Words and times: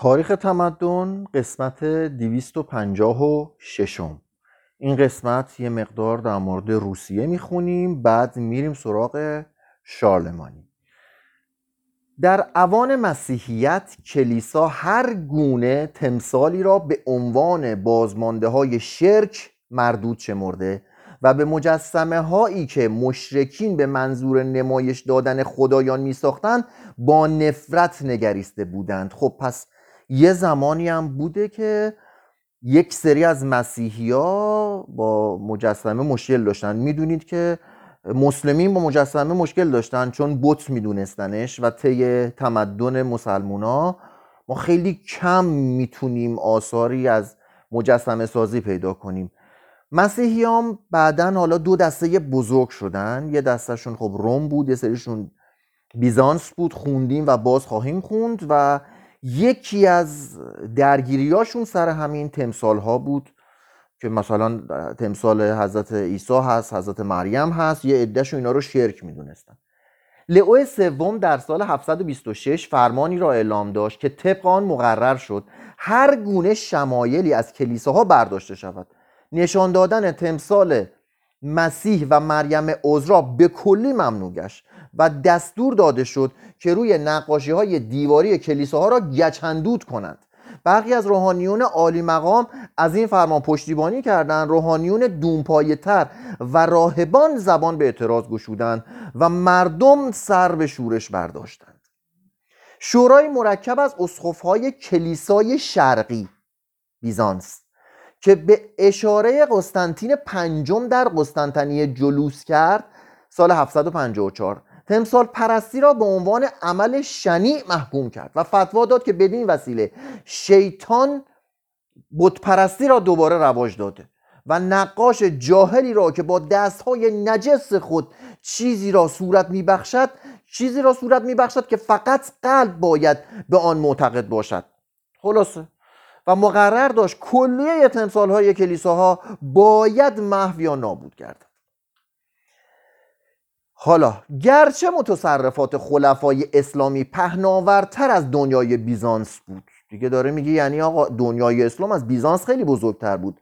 تاریخ 0.00 0.28
تمدن 0.28 1.24
قسمت 1.34 1.84
256 1.84 4.00
این 4.78 4.96
قسمت 4.96 5.60
یه 5.60 5.68
مقدار 5.68 6.18
در 6.18 6.38
مورد 6.38 6.70
روسیه 6.70 7.26
می‌خونیم 7.26 8.02
بعد 8.02 8.36
میریم 8.36 8.74
سراغ 8.74 9.42
شارلمانی. 9.84 10.68
در 12.20 12.46
اوان 12.56 12.96
مسیحیت 12.96 13.96
کلیسا 14.06 14.68
هر 14.68 15.14
گونه 15.14 15.86
تمثالی 15.86 16.62
را 16.62 16.78
به 16.78 16.98
عنوان 17.06 17.74
بازمانده 17.74 18.48
های 18.48 18.80
شرک 18.80 19.50
مردود 19.70 20.18
شمرده 20.18 20.82
و 21.22 21.34
به 21.34 21.44
مجسمه 21.44 22.20
هایی 22.20 22.66
که 22.66 22.88
مشرکین 22.88 23.76
به 23.76 23.86
منظور 23.86 24.42
نمایش 24.42 25.00
دادن 25.00 25.42
خدایان 25.42 26.00
می 26.00 26.12
ساختند 26.12 26.64
با 26.98 27.26
نفرت 27.26 28.02
نگریسته 28.02 28.64
بودند. 28.64 29.12
خب 29.12 29.36
پس 29.40 29.66
یه 30.08 30.32
زمانی 30.32 30.88
هم 30.88 31.08
بوده 31.08 31.48
که 31.48 31.94
یک 32.62 32.94
سری 32.94 33.24
از 33.24 33.44
مسیحی 33.44 34.10
ها 34.10 34.86
با 34.88 35.38
مجسمه 35.38 36.02
مشکل 36.02 36.44
داشتن. 36.44 36.76
می‌دونید 36.76 37.24
که 37.24 37.58
مسلمین 38.04 38.74
با 38.74 38.80
مجسمه 38.80 39.34
مشکل 39.34 39.70
داشتن 39.70 40.10
چون 40.10 40.40
بت 40.42 40.70
میدونستنش 40.70 41.60
و 41.60 41.70
طی 41.70 42.28
تمدن 42.28 43.02
مسلمونا 43.02 43.96
ما 44.48 44.54
خیلی 44.54 44.94
کم 44.94 45.44
می‌تونیم 45.44 46.38
آثاری 46.38 47.08
از 47.08 47.36
مجسمه 47.72 48.26
سازی 48.26 48.60
پیدا 48.60 48.92
کنیم. 48.92 49.30
مسیحیام 49.92 50.78
بعدا 50.90 51.30
حالا 51.30 51.58
دو 51.58 51.76
دسته 51.76 52.18
بزرگ 52.18 52.68
شدن. 52.68 53.28
یه 53.32 53.40
دستشون 53.40 53.96
خب 53.96 54.12
روم 54.18 54.48
بود 54.48 54.68
یه 54.68 54.74
سریشون 54.74 55.30
بیزانس 55.94 56.50
بود 56.56 56.72
خوندیم 56.72 57.26
و 57.26 57.36
باز 57.36 57.66
خواهیم 57.66 58.00
خوند 58.00 58.46
و 58.48 58.80
یکی 59.22 59.86
از 59.86 60.38
درگیریاشون 60.76 61.64
سر 61.64 61.88
همین 61.88 62.28
تمثال 62.28 62.78
ها 62.78 62.98
بود 62.98 63.30
که 64.00 64.08
مثلا 64.08 64.60
تمثال 64.98 65.42
حضرت 65.42 65.92
عیسی 65.92 66.34
هست 66.34 66.74
حضرت 66.74 67.00
مریم 67.00 67.50
هست 67.50 67.84
یه 67.84 68.02
عدهشون 68.02 68.38
اینا 68.38 68.52
رو 68.52 68.60
شرک 68.60 69.04
می‌دونستن. 69.04 69.58
لئو 70.28 70.64
سوم 70.64 71.18
در 71.18 71.38
سال 71.38 71.62
726 71.62 72.68
فرمانی 72.68 73.18
را 73.18 73.32
اعلام 73.32 73.72
داشت 73.72 74.00
که 74.00 74.08
طبق 74.08 74.46
آن 74.46 74.64
مقرر 74.64 75.16
شد 75.16 75.44
هر 75.78 76.16
گونه 76.16 76.54
شمایلی 76.54 77.34
از 77.34 77.52
کلیساها 77.52 78.04
برداشته 78.04 78.54
شود. 78.54 78.86
نشان 79.32 79.72
دادن 79.72 80.12
تمثال 80.12 80.84
مسیح 81.42 82.06
و 82.10 82.20
مریم 82.20 82.66
عذرا 82.84 83.22
به 83.22 83.48
کلی 83.48 83.92
ممنوع 83.92 84.32
گشت. 84.32 84.64
و 84.94 85.10
دستور 85.10 85.74
داده 85.74 86.04
شد 86.04 86.32
که 86.58 86.74
روی 86.74 86.98
نقاشی 86.98 87.50
های 87.50 87.78
دیواری 87.78 88.38
کلیساها 88.38 88.88
را 88.88 89.00
گچندود 89.00 89.84
کنند. 89.84 90.18
برخی 90.64 90.94
از 90.94 91.06
روحانیون 91.06 91.62
عالی 91.62 92.02
مقام 92.02 92.46
از 92.76 92.94
این 92.94 93.06
فرمان 93.06 93.40
پشتیبانی 93.40 94.02
کردند 94.02 94.48
روحانیون 94.48 95.00
دونپایه 95.00 95.76
تر 95.76 96.06
و 96.40 96.66
راهبان 96.66 97.38
زبان 97.38 97.78
به 97.78 97.84
اعتراض 97.84 98.24
گشودند 98.24 98.84
و 99.14 99.28
مردم 99.28 100.10
سر 100.10 100.54
به 100.54 100.66
شورش 100.66 101.10
برداشتند. 101.10 101.80
شورای 102.80 103.28
مرکب 103.28 103.80
از 103.80 103.94
اسقفهای 103.98 104.72
کلیسای 104.72 105.58
شرقی 105.58 106.28
بیزانس 107.00 107.60
که 108.20 108.34
به 108.34 108.60
اشاره 108.78 109.46
قسطنطین 109.50 110.16
پنجم 110.16 110.88
در 110.88 111.08
قسطنطنیه 111.16 111.86
جلوس 111.86 112.44
کرد 112.44 112.84
سال 113.30 113.50
754 113.50 114.62
تمثال 114.88 115.24
پرستی 115.24 115.80
را 115.80 115.94
به 115.94 116.04
عنوان 116.04 116.46
عمل 116.62 117.02
شنیع 117.02 117.62
محکوم 117.68 118.10
کرد 118.10 118.30
و 118.34 118.44
فتوا 118.44 118.86
داد 118.86 119.04
که 119.04 119.12
بدین 119.12 119.46
وسیله 119.46 119.92
شیطان 120.24 121.24
بت 122.18 122.40
پرستی 122.40 122.88
را 122.88 122.98
دوباره 122.98 123.38
رواج 123.38 123.76
داده 123.76 124.08
و 124.46 124.60
نقاش 124.60 125.22
جاهلی 125.22 125.92
را 125.92 126.10
که 126.10 126.22
با 126.22 126.38
دستهای 126.38 127.10
نجس 127.24 127.74
خود 127.74 128.08
چیزی 128.42 128.92
را 128.92 129.08
صورت 129.08 129.50
میبخشد 129.50 130.10
چیزی 130.52 130.82
را 130.82 130.92
صورت 130.92 131.22
میبخشد 131.22 131.66
که 131.66 131.76
فقط 131.76 132.32
قلب 132.42 132.80
باید 132.80 133.18
به 133.48 133.58
آن 133.58 133.76
معتقد 133.78 134.28
باشد. 134.28 134.64
خلاصه. 135.22 135.68
و 136.26 136.36
مقرر 136.36 136.88
داشت 136.88 137.18
کلیه 137.20 137.88
تمثال 137.88 138.30
های 138.30 138.54
کلیساها 138.54 139.20
باید 139.42 140.20
محو 140.20 140.60
یا 140.60 140.74
نابود 140.74 141.16
گردد. 141.16 141.47
حالا 143.80 144.14
گرچه 144.40 144.90
متصرفات 144.90 145.76
خلفای 145.76 146.46
اسلامی 146.52 147.04
پهناورتر 147.04 148.10
از 148.10 148.30
دنیای 148.30 148.76
بیزانس 148.76 149.38
بود. 149.46 149.62
دیگه 149.90 150.08
داره 150.08 150.30
میگه 150.30 150.50
یعنی 150.50 150.80
آقا 150.80 151.08
دنیای 151.08 151.64
اسلام 151.64 151.92
از 151.92 152.06
بیزانس 152.06 152.44
خیلی 152.44 152.64
بزرگتر 152.64 153.16
بود. 153.16 153.40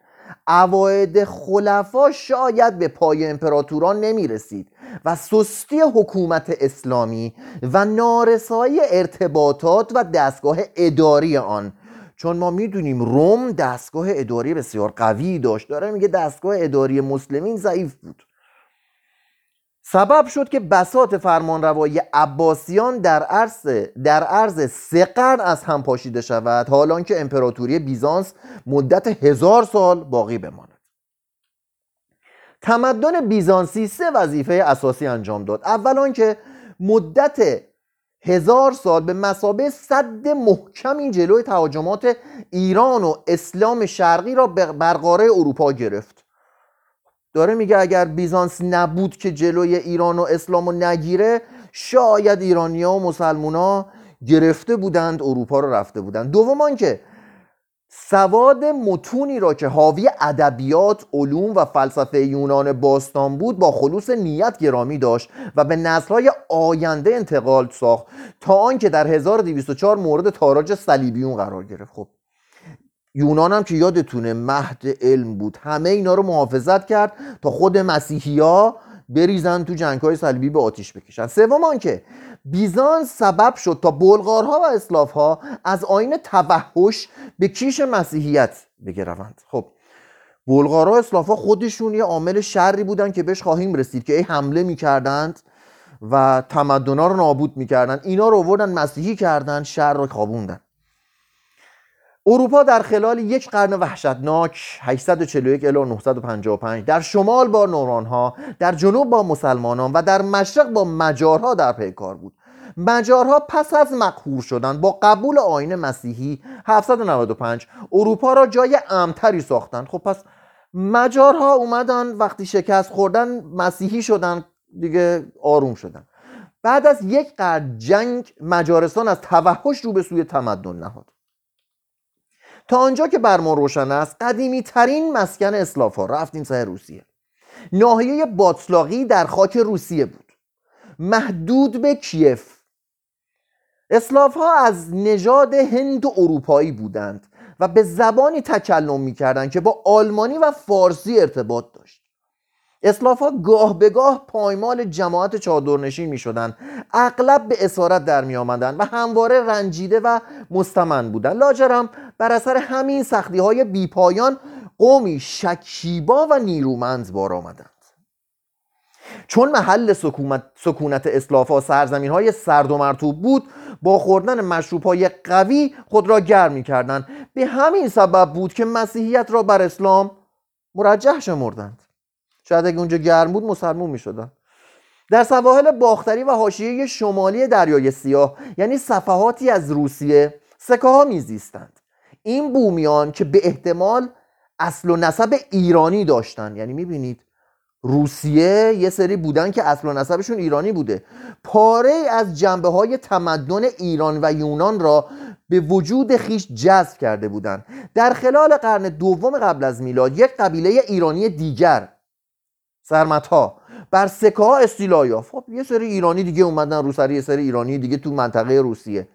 اواید 0.48 1.24
خلفا 1.24 2.10
شاید 2.10 2.78
به 2.78 2.88
پای 2.88 3.26
امپراتوران 3.26 4.00
نمی 4.00 4.26
رسید 4.26 4.69
و 5.04 5.16
سستی 5.16 5.80
حکومت 5.80 6.56
اسلامی 6.60 7.34
و 7.72 7.84
نارسایی 7.84 8.80
ارتباطات 8.91 9.92
و 9.94 10.04
دستگاه 10.04 10.58
اداری 10.76 11.36
آن. 11.36 11.72
چون 12.16 12.36
ما 12.36 12.50
می‌دونیم 12.50 13.03
روم 13.03 13.53
دستگاه 13.53 14.06
اداری 14.10 14.54
بسیار 14.54 14.92
قوی 14.97 15.38
داشت. 15.38 15.68
داره 15.68 15.91
میگه 15.91 16.08
دستگاه 16.08 16.56
اداری 16.58 17.00
مسلمین 17.00 17.56
ضعیف 17.56 17.94
بود. 17.94 18.22
سبب 19.92 20.26
شد 20.26 20.48
که 20.48 20.60
بسات 20.60 21.19
فرمانروایی 21.19 21.98
عباسیان 22.12 22.98
در 22.98 23.22
عرض 23.22 23.66
در 24.04 24.24
عرض 24.24 24.70
سه 24.70 25.04
قرن 25.04 25.41
از 25.41 25.64
هم 25.64 25.82
پاشیده 25.82 26.20
شود 26.20 26.69
حالان 26.69 27.04
که 27.04 27.20
امپراتوری 27.20 27.78
بیزانس 27.78 28.34
مدت 28.66 29.24
هزار 29.24 29.64
سال 29.64 30.04
باقی 30.04 30.38
بماند. 30.38 30.78
تمدن 32.62 33.28
بیزانسی 33.28 33.86
سه 33.86 34.10
وظیفه 34.10 34.52
اساسی 34.52 35.06
انجام 35.06 35.44
داد. 35.44 35.62
اول 35.64 36.12
که 36.12 36.36
مدت 36.80 37.62
هزار 38.22 38.72
سال 38.72 39.04
به 39.04 39.12
مسابه 39.12 39.70
صد 39.70 40.28
محکمی 40.28 41.10
جلوی 41.10 41.42
تهاجمات 41.42 42.16
ایران 42.50 43.04
و 43.04 43.14
اسلام 43.26 43.86
شرقی 43.86 44.34
را 44.34 44.47
بر 44.47 44.94
قاره 44.94 45.24
اروپا 45.24 45.72
گرفت. 45.72 46.25
داره 47.36 47.54
میگه 47.54 47.78
اگر 47.78 48.04
بیزانس 48.04 48.60
نبود 48.60 49.16
که 49.16 49.32
جلوی 49.32 49.76
ایران 49.76 50.19
و 50.19 50.22
اسلام 50.22 50.69
رو 50.69 50.72
نگیره 50.72 51.41
شاید 51.72 52.42
ایرانیا 52.42 52.92
و 52.92 53.00
مسلمونا 53.00 53.86
گرفته 54.26 54.76
بودند 54.76 55.22
اروپا 55.22 55.60
رو 55.60 55.74
رفته 55.74 56.00
بودند. 56.00 56.30
دوم 56.30 56.76
که 56.76 57.00
سواد 57.88 58.64
متونی 58.64 59.41
را 59.41 59.54
که 59.54 59.69
حاوی 59.69 60.10
ادبیات، 60.20 61.06
علوم 61.12 61.54
و 61.54 61.64
فلسفه 61.64 62.26
یونان 62.26 62.72
باستان 62.72 63.38
بود 63.38 63.58
با 63.58 63.72
خلوص 63.72 64.10
نیت 64.10 64.58
گرامی 64.58 64.98
داشت 64.98 65.30
و 65.56 65.64
به 65.64 65.76
نسلهای 65.76 66.30
آینده 66.48 67.14
انتقال 67.14 67.68
ساخت 67.72 68.06
تا 68.41 68.54
آنکه 68.54 68.88
در 68.88 69.06
1204 69.06 69.97
مورد 69.97 70.30
تاراج 70.30 70.74
صلیبیون 70.74 71.36
قرار 71.36 71.64
گرفت. 71.64 71.92
خب 71.92 72.08
یونان 73.16 73.53
هم 73.53 73.62
که 73.62 73.75
یادتونه 73.75 74.32
مهد 74.32 74.82
علم 75.00 75.38
بود. 75.38 75.59
همه 75.62 75.91
اینا 75.91 76.15
رو 76.15 76.22
محافظت 76.22 76.87
کرد 76.87 77.12
تا 77.43 77.50
خود 77.50 77.78
مسیحی 77.78 78.41
ها 78.41 78.77
بریزن 79.09 79.65
تو 79.65 79.75
جنگ 79.75 80.00
های 80.00 80.16
صلیبی 80.16 80.50
به 80.50 80.62
آتیش 80.62 80.93
بکشن. 80.93 81.27
سوم 81.27 81.78
که 81.78 82.03
بیزانس 82.44 83.19
سبب 83.19 83.54
شد 83.54 83.78
تا 83.82 83.91
بلغارها 83.91 84.60
و 84.60 84.65
اسلافها 84.75 85.38
از 85.65 85.84
آین 85.84 86.16
توحش 86.16 87.09
به 87.38 87.49
کیش 87.49 87.81
مسیحیت 87.81 88.56
بگروند. 88.87 89.41
خب 89.50 89.66
بلغارها 90.47 90.93
و 90.93 90.97
اسلافها 90.97 91.37
خودشون 91.37 91.94
یه 91.94 92.04
عامل 92.04 92.41
شری 92.41 92.84
بودن 92.84 93.12
که 93.12 93.22
بهش 93.22 93.43
خواهیم 93.43 93.75
رسید 93.75 94.04
که 94.04 94.16
ای 94.16 94.22
حمله 94.22 94.62
می‌کردند 94.62 95.41
و 96.10 96.43
تمدنا 96.48 97.06
رو 97.06 97.16
نابود 97.16 97.56
می‌کردن 97.56 98.00
اینا 98.04 98.28
رو 98.28 98.37
آوردن 98.37 98.72
مسیحی 98.72 99.16
کردن 99.16 99.62
شر 99.62 99.94
رو 99.94 100.06
خوابوندن. 100.06 100.60
اروپا 102.26 102.62
در 102.62 102.82
خلال 102.82 103.18
یک 103.18 103.50
قرن 103.50 103.72
وحشتناک 103.72 104.78
841 104.82 105.64
الی 105.64 105.78
955 105.78 106.84
در 106.84 107.00
شمال 107.00 107.48
با 107.48 107.66
نورانها 107.66 108.36
در 108.58 108.72
جنوب 108.72 109.10
با 109.10 109.22
مسلمانان 109.22 109.92
و 109.92 110.02
در 110.02 110.22
مشرق 110.22 110.68
با 110.70 110.84
مجارها 110.84 111.54
در 111.54 111.72
پیکار 111.72 112.14
بود. 112.14 112.32
مجارها 112.76 113.40
پس 113.40 113.74
از 113.74 113.92
مقهور 113.92 114.42
شدن 114.42 114.80
با 114.80 114.98
قبول 115.02 115.38
آین 115.38 115.74
مسیحی 115.74 116.40
795 116.66 117.66
اروپا 117.92 118.32
را 118.32 118.46
جای 118.46 118.78
امتری 118.90 119.40
ساختن 119.40 119.84
خب 119.84 119.98
پس 119.98 120.24
مجارها 120.74 121.54
اومدن 121.54 122.06
وقتی 122.06 122.46
شکست 122.46 122.90
خوردن 122.90 123.44
مسیحی 123.44 124.02
شدن 124.02 124.44
دیگه 124.80 125.32
آروم 125.42 125.74
شدن. 125.74 126.04
بعد 126.62 126.86
از 126.86 127.04
یک 127.04 127.36
قرن 127.36 127.78
جنگ 127.78 128.34
مجارستان 128.40 129.08
از 129.08 129.20
توحش 129.20 129.80
رو 129.84 129.92
به 129.92 130.02
سوی 130.02 130.24
تمدن 130.24 130.76
نهاد. 130.76 131.16
تا 132.68 132.78
آنجا 132.78 133.09
که 133.09 133.18
بر 133.18 133.41
ما 133.41 133.54
روشن 133.54 133.91
است 133.91 134.16
قدیمی 134.21 134.63
ترین 134.63 135.13
مسکن 135.13 135.54
اسلاف 135.54 135.97
ها 135.97 136.07
رفتیم 136.07 136.45
سر 136.45 136.65
روسیه. 136.65 137.04
ناحیه 137.72 138.27
باطلاقی 138.27 139.04
در 139.04 139.27
خاک 139.27 139.57
روسیه 139.57 140.04
بود. 140.04 140.33
محدود 140.98 141.83
به 141.83 141.95
کیف. 141.95 142.57
اسلاف 143.91 144.34
ها 144.34 144.54
از 144.54 144.95
نژاد 144.95 145.54
هند 145.54 146.04
و 146.04 146.13
اروپایی 146.16 146.72
بودند 146.72 147.27
و 147.60 147.68
به 147.68 147.83
زبانی 147.83 148.41
تکلم 148.41 149.01
می‌کردند 149.01 149.51
که 149.51 149.60
با 149.60 149.83
آلمانی 149.84 150.39
و 150.39 150.51
فارسی 150.51 151.21
ارتباط 151.21 151.65
داشت. 151.72 152.05
اسلاف 152.86 153.18
ها 153.18 153.30
گاه 153.30 153.78
به 153.78 153.91
گاه 153.91 154.24
پایمال 154.28 154.84
جماعت 154.84 155.36
چادرنشین 155.36 156.09
می 156.09 156.18
شدن 156.18 156.56
اغلب 156.92 157.48
به 157.48 157.65
اسارت 157.65 158.04
در 158.04 158.24
می 158.24 158.36
آمدن 158.36 158.77
و 158.77 158.84
همواره 158.84 159.41
رنجیده 159.41 160.00
و 160.00 160.21
مستمن 160.50 161.12
بودند 161.12 161.36
لاجرم 161.36 161.88
بر 162.18 162.33
اثر 162.33 162.56
همین 162.56 163.03
سختی 163.03 163.38
های 163.38 163.65
بیپایان 163.65 164.38
قومی 164.78 165.21
شکیبا 165.21 166.27
و 166.30 166.38
نیرومند 166.38 167.12
بار 167.12 167.33
آمدند. 167.33 167.71
چون 169.27 169.50
محل 169.50 169.92
سکونت, 169.92 170.42
سکونت 170.54 171.06
اسلاف 171.06 171.65
سرزمین 171.65 172.10
های 172.10 172.33
سرد 172.33 172.71
و 172.71 172.78
مرتوب 172.78 173.22
بود 173.22 173.44
با 173.83 173.98
خوردن 173.98 174.41
مشروب 174.41 174.83
های 174.83 175.09
قوی 175.09 175.74
خود 175.91 176.09
را 176.09 176.21
گرم 176.21 176.53
می 176.53 176.62
کردن. 176.62 177.06
به 177.34 177.47
همین 177.47 177.88
سبب 177.88 178.33
بود 178.33 178.54
که 178.54 178.65
مسیحیت 178.65 179.30
را 179.30 179.42
بر 179.42 179.62
اسلام 179.62 180.10
مرجح 180.74 181.21
شمردند. 181.21 181.85
شاید 182.48 182.66
اگه 182.66 182.78
اونجا 182.78 182.97
گرم 182.97 183.33
بود 183.33 183.45
مسلمون 183.45 183.91
می 183.91 183.98
شدن. 183.98 184.33
در 185.10 185.25
سواحل 185.25 185.71
باختری 185.71 186.22
و 186.22 186.31
حاشیه 186.31 186.87
شمالی 186.87 187.47
دریای 187.47 187.91
سیاه 187.91 188.37
یعنی 188.59 188.78
صفحاتی 188.78 189.51
از 189.51 189.71
روسیه 189.71 190.34
سکه 190.59 190.89
ها 190.89 191.04
میزیستند. 191.04 191.81
این 192.22 192.53
بومیان 192.53 193.13
که 193.13 193.25
به 193.25 193.41
احتمال 193.43 194.09
اصل 194.59 194.91
و 194.91 194.97
نسب 194.97 195.34
ایرانی 195.51 196.04
داشتند 196.04 196.57
یعنی 196.57 196.72
می‌بینید 196.72 197.21
روسیه 197.83 198.75
یه 198.78 198.91
سری 198.91 199.16
بودن 199.16 199.51
که 199.51 199.63
اصل 199.63 199.89
و 199.89 199.93
نسبشون 199.93 200.39
ایرانی 200.39 200.72
بوده. 200.72 201.04
پاره 201.45 201.93
از 202.10 202.39
جنبه 202.39 202.69
های 202.69 202.97
تمدن 202.97 203.65
ایران 203.78 204.19
و 204.22 204.33
یونان 204.33 204.81
را 204.81 205.07
به 205.48 205.60
وجود 205.60 206.16
خیش 206.16 206.48
جذب 206.53 206.98
کرده 206.98 207.28
بودند 207.28 207.65
در 207.95 208.13
خلال 208.13 208.57
قرن 208.57 208.83
دوم 208.83 209.39
قبل 209.39 209.65
از 209.65 209.83
میلاد 209.83 210.19
یک 210.19 210.31
قبیله 210.39 210.71
ایرانی 210.89 211.28
دیگر 211.28 211.89
سرمت 212.88 213.28
بر 213.91 214.06
سکه 214.06 214.42
ها. 214.42 214.59
استیلا 214.59 215.06
یافت 215.06 215.30
خب 215.30 215.44
یه 215.48 215.62
سری 215.62 215.86
ایرانی 215.86 216.22
دیگه 216.22 216.44
اومدن 216.44 216.84
رو 216.84 216.92
سر 216.92 217.10
یه 217.10 217.21
سری 217.21 217.42
ایرانی 217.42 217.78
دیگه 217.78 217.97
تو 217.97 218.10
منطقه 218.10 218.54
روسیه. 218.54 219.09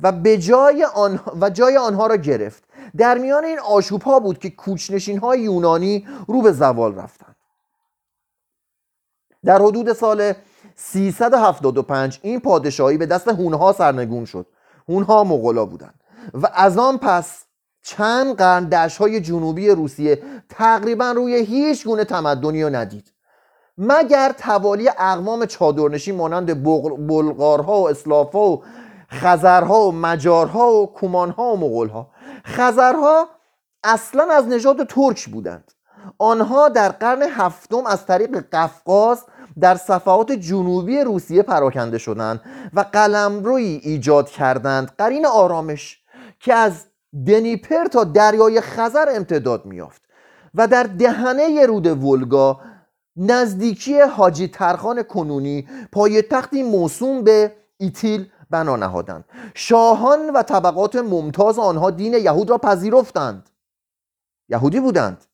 و 0.00 0.12
به 0.12 0.38
جای 0.38 0.84
آن 0.84 1.20
و 1.40 1.50
جای 1.50 1.76
آنها 1.76 2.06
را 2.06 2.16
گرفت. 2.16 2.62
در 2.96 3.18
میان 3.18 3.44
این 3.44 3.58
آشوب 3.58 4.02
ها 4.02 4.20
بود 4.20 4.38
که 4.38 4.50
کوچنشین 4.50 5.18
های 5.18 5.40
یونانی 5.40 6.06
رو 6.28 6.42
به 6.42 6.52
زوال 6.52 6.94
رفتند. 6.94 7.36
در 9.44 9.62
حدود 9.62 9.92
سال 9.92 10.32
375 10.76 12.18
این 12.22 12.40
پادشاهی 12.40 12.96
به 12.96 13.06
دست 13.06 13.28
هونها 13.28 13.72
سرنگون 13.72 14.24
شد. 14.24 14.46
هونها 14.88 15.24
مغلا 15.24 15.64
بودند. 15.64 16.00
و 16.34 16.48
از 16.54 16.78
آن 16.78 16.98
پس 16.98 17.44
چند 17.82 18.36
قرن 18.36 18.64
دشت 18.64 18.98
های 18.98 19.20
جنوبی 19.20 19.68
روسیه 19.68 20.22
تقریبا 20.48 21.10
روی 21.10 21.34
هیچ 21.34 21.84
گونه 21.86 22.04
تمدنی 22.04 22.64
ندید. 22.64 23.12
مگر 23.78 24.34
توالی 24.38 24.88
اقوام 24.88 25.46
چادرنشین 25.46 26.16
مانند 26.16 26.64
بلغارها 27.06 27.80
و 27.80 27.88
اسلافها 27.88 28.50
و 28.50 28.62
خزرها 29.10 29.88
و 29.88 29.92
مجارها 29.92 30.72
و 30.72 30.92
کومانها 30.92 31.52
و 31.52 31.56
مغولها؟ 31.56 32.10
خزرها 32.44 33.28
اصلا 33.84 34.32
از 34.32 34.46
نژاد 34.46 34.86
ترک 34.86 35.28
بودند. 35.28 35.72
آنها 36.18 36.68
در 36.68 36.88
قرن 36.88 37.22
هفتم 37.22 37.86
از 37.86 38.06
طریق 38.06 38.44
قفقاز 38.52 39.24
در 39.60 39.74
صفحات 39.74 40.32
جنوبی 40.32 41.00
روسیه 41.00 41.42
پراکنده 41.42 41.98
شدند 41.98 42.40
و 42.74 42.84
قلمروی 42.92 43.80
ایجاد 43.82 44.28
کردند. 44.28 44.92
قرین 44.98 45.26
آرامش 45.26 46.00
که 46.40 46.54
از 46.54 46.84
دنیپر 47.26 47.84
تا 47.84 48.04
دریای 48.04 48.60
خزر 48.60 49.06
امتداد 49.16 49.66
میافت 49.66 50.02
و 50.54 50.66
در 50.66 50.82
دهنه 50.82 51.66
رود 51.66 52.04
ولگا 52.04 52.60
نزدیکی 53.18 54.00
حاجی 54.00 54.48
ترخان 54.48 55.02
کنونی 55.02 55.68
پای 55.92 56.22
تختی 56.22 56.62
موسوم 56.62 57.24
به 57.24 57.52
ایتیل 57.78 58.28
بنا 58.50 58.76
نهادند. 58.76 59.24
شاهان 59.54 60.30
و 60.30 60.42
طبقات 60.42 60.96
ممتاز 60.96 61.58
آنها 61.58 61.90
دین 61.90 62.14
یهود 62.14 62.50
را 62.50 62.58
پذیرفتند. 62.58 63.50
یهودی 64.48 64.80
بودند. 64.80 65.24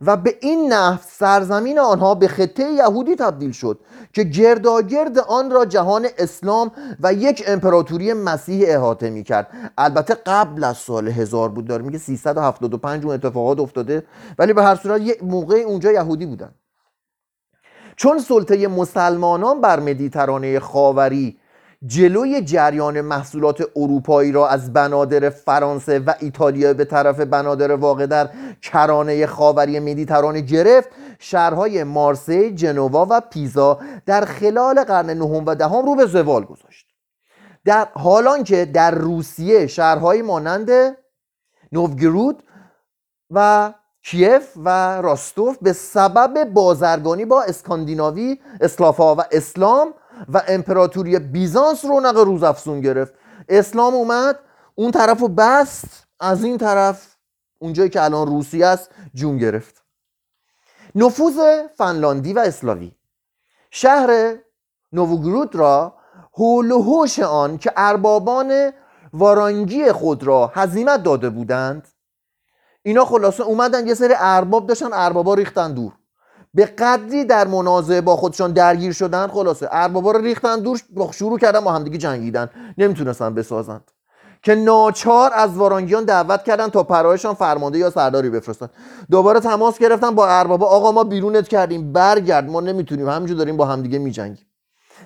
و 0.00 0.16
به 0.16 0.38
این 0.40 0.72
نحو 0.72 0.98
سرزمین 1.08 1.78
آنها 1.78 2.14
به 2.14 2.28
خطه 2.28 2.72
یهودی 2.72 3.16
تبدیل 3.16 3.52
شد 3.52 3.80
که 4.12 4.24
گرداگرد 4.24 5.18
آن 5.18 5.50
را 5.50 5.64
جهان 5.64 6.06
اسلام 6.18 6.72
و 7.00 7.12
یک 7.12 7.44
امپراتوری 7.46 8.12
مسیح 8.12 8.64
احاطه 8.68 9.10
می 9.10 9.22
کرد 9.22 9.72
البته 9.78 10.14
قبل 10.14 10.64
از 10.64 10.76
سال 10.76 11.08
هزار 11.08 11.48
بود 11.48 11.66
داره 11.66 11.82
میگه 11.82 11.98
375 11.98 13.04
اون 13.04 13.14
اتفاقات 13.14 13.60
افتاده 13.60 14.06
ولی 14.38 14.52
به 14.52 14.62
هر 14.62 14.74
صورت 14.74 15.00
یک 15.00 15.24
موقع 15.24 15.56
اونجا 15.56 15.92
یهودی 15.92 16.26
بودن. 16.26 16.54
چون 18.02 18.18
سلطه 18.18 18.68
مسلمانان 18.68 19.60
بر 19.60 19.80
مدیترانه 19.80 20.60
خاوری 20.60 21.38
جلوی 21.86 22.40
جریان 22.40 23.00
محصولات 23.00 23.64
اروپایی 23.76 24.32
را 24.32 24.48
از 24.48 24.72
بنادر 24.72 25.30
فرانسه 25.30 25.98
و 25.98 26.12
ایتالیا 26.20 26.74
به 26.74 26.84
طرف 26.84 27.20
بنادر 27.20 27.72
واقع 27.72 28.06
در 28.06 28.30
کرانه 28.62 29.26
خاوری 29.26 29.80
مدیترانه 29.80 30.40
گرفت 30.40 30.88
شهرهای 31.18 31.84
مارسی، 31.84 32.54
جنوا 32.54 33.06
و 33.10 33.20
پیزا 33.20 33.78
در 34.06 34.24
خلال 34.24 34.84
قرن 34.84 35.10
نهم 35.10 35.44
و 35.46 35.54
دهم 35.54 35.86
رو 35.86 35.94
به 35.94 36.06
زوال 36.06 36.44
گذاشت. 36.44 36.86
در 37.64 37.88
حالان 37.94 38.44
که 38.44 38.64
در 38.64 38.90
روسیه 38.90 39.66
شهرهایی 39.66 40.22
مانند 40.22 40.96
نوگرود 41.72 42.42
و 43.30 43.72
کیف 44.04 44.52
و 44.56 44.68
راستوف 45.02 45.58
به 45.58 45.72
سبب 45.72 46.44
بازرگانی 46.44 47.24
با 47.24 47.42
اسکاندیناوی 47.42 48.40
اسلافا 48.60 49.14
و 49.14 49.22
اسلام 49.32 49.94
و 50.28 50.42
امپراتوری 50.48 51.18
بیزانس 51.18 51.84
رونق 51.84 52.16
روزافزون 52.16 52.80
گرفت. 52.80 53.14
اسلام 53.48 53.94
اومد 53.94 54.38
اون 54.74 54.90
طرف 54.90 55.20
رو 55.20 55.28
بست 55.28 56.06
از 56.20 56.44
این 56.44 56.58
طرف 56.58 57.16
اونجایی 57.58 57.90
که 57.90 58.02
الان 58.02 58.26
روسیه 58.26 58.66
است 58.66 58.90
جون 59.14 59.38
گرفت. 59.38 59.82
نفوذ 60.94 61.62
فنلاندی 61.76 62.32
و 62.32 62.38
اسلاوی. 62.38 62.92
شهر 63.70 64.36
نووگرود 64.92 65.54
را 65.54 65.94
حول 66.32 66.70
و 66.70 66.82
حوش 66.82 67.18
آن 67.18 67.58
که 67.58 67.72
اربابان 67.76 68.72
وارانگی 69.12 69.92
خود 69.92 70.24
را 70.24 70.46
هزیمت 70.54 71.02
داده 71.02 71.30
بودند 71.30 71.88
اینا 72.82 73.04
خلاصه 73.04 73.42
اومدن 73.42 73.86
یه 73.86 73.94
سری 73.94 74.14
ارباب 74.16 74.66
داشتن 74.66 74.88
اربابا 74.92 75.34
ریختن 75.34 75.72
دور. 75.72 75.92
به 76.54 76.64
قدری 76.64 77.24
در 77.24 77.46
منازعه 77.46 78.00
با 78.00 78.16
خودشان 78.16 78.52
درگیر 78.52 78.92
شدن 78.92 79.26
خلاصه 79.26 79.68
اربابا 79.70 80.12
رو 80.12 80.20
ریختن 80.20 80.60
دور 80.60 80.80
شروع 81.12 81.38
کردن 81.38 81.60
با 81.60 81.72
همدیگه 81.72 81.98
جنگیدن. 81.98 82.50
نمی‌تونستن 82.78 83.34
بسازند 83.34 83.90
که 84.42 84.54
ناچار 84.54 85.30
از 85.34 85.56
وارانگیان 85.56 86.04
دعوت 86.04 86.44
کردن 86.44 86.68
تا 86.68 86.82
پرایشان 86.82 87.34
فرمانده 87.34 87.78
یا 87.78 87.90
سرداری 87.90 88.30
بفرستن. 88.30 88.68
دوباره 89.10 89.40
تماس 89.40 89.78
گرفتن 89.78 90.14
با 90.14 90.28
اربابا 90.28 90.66
آقا 90.66 90.92
ما 90.92 91.04
بیرونت 91.04 91.48
کردیم 91.48 91.92
برگرد 91.92 92.50
ما 92.50 92.60
نمی‌تونیم 92.60 93.08
همینجور 93.08 93.36
داریم 93.36 93.56
با 93.56 93.66
همدیگه 93.66 93.98
میجنگیم. 93.98 94.46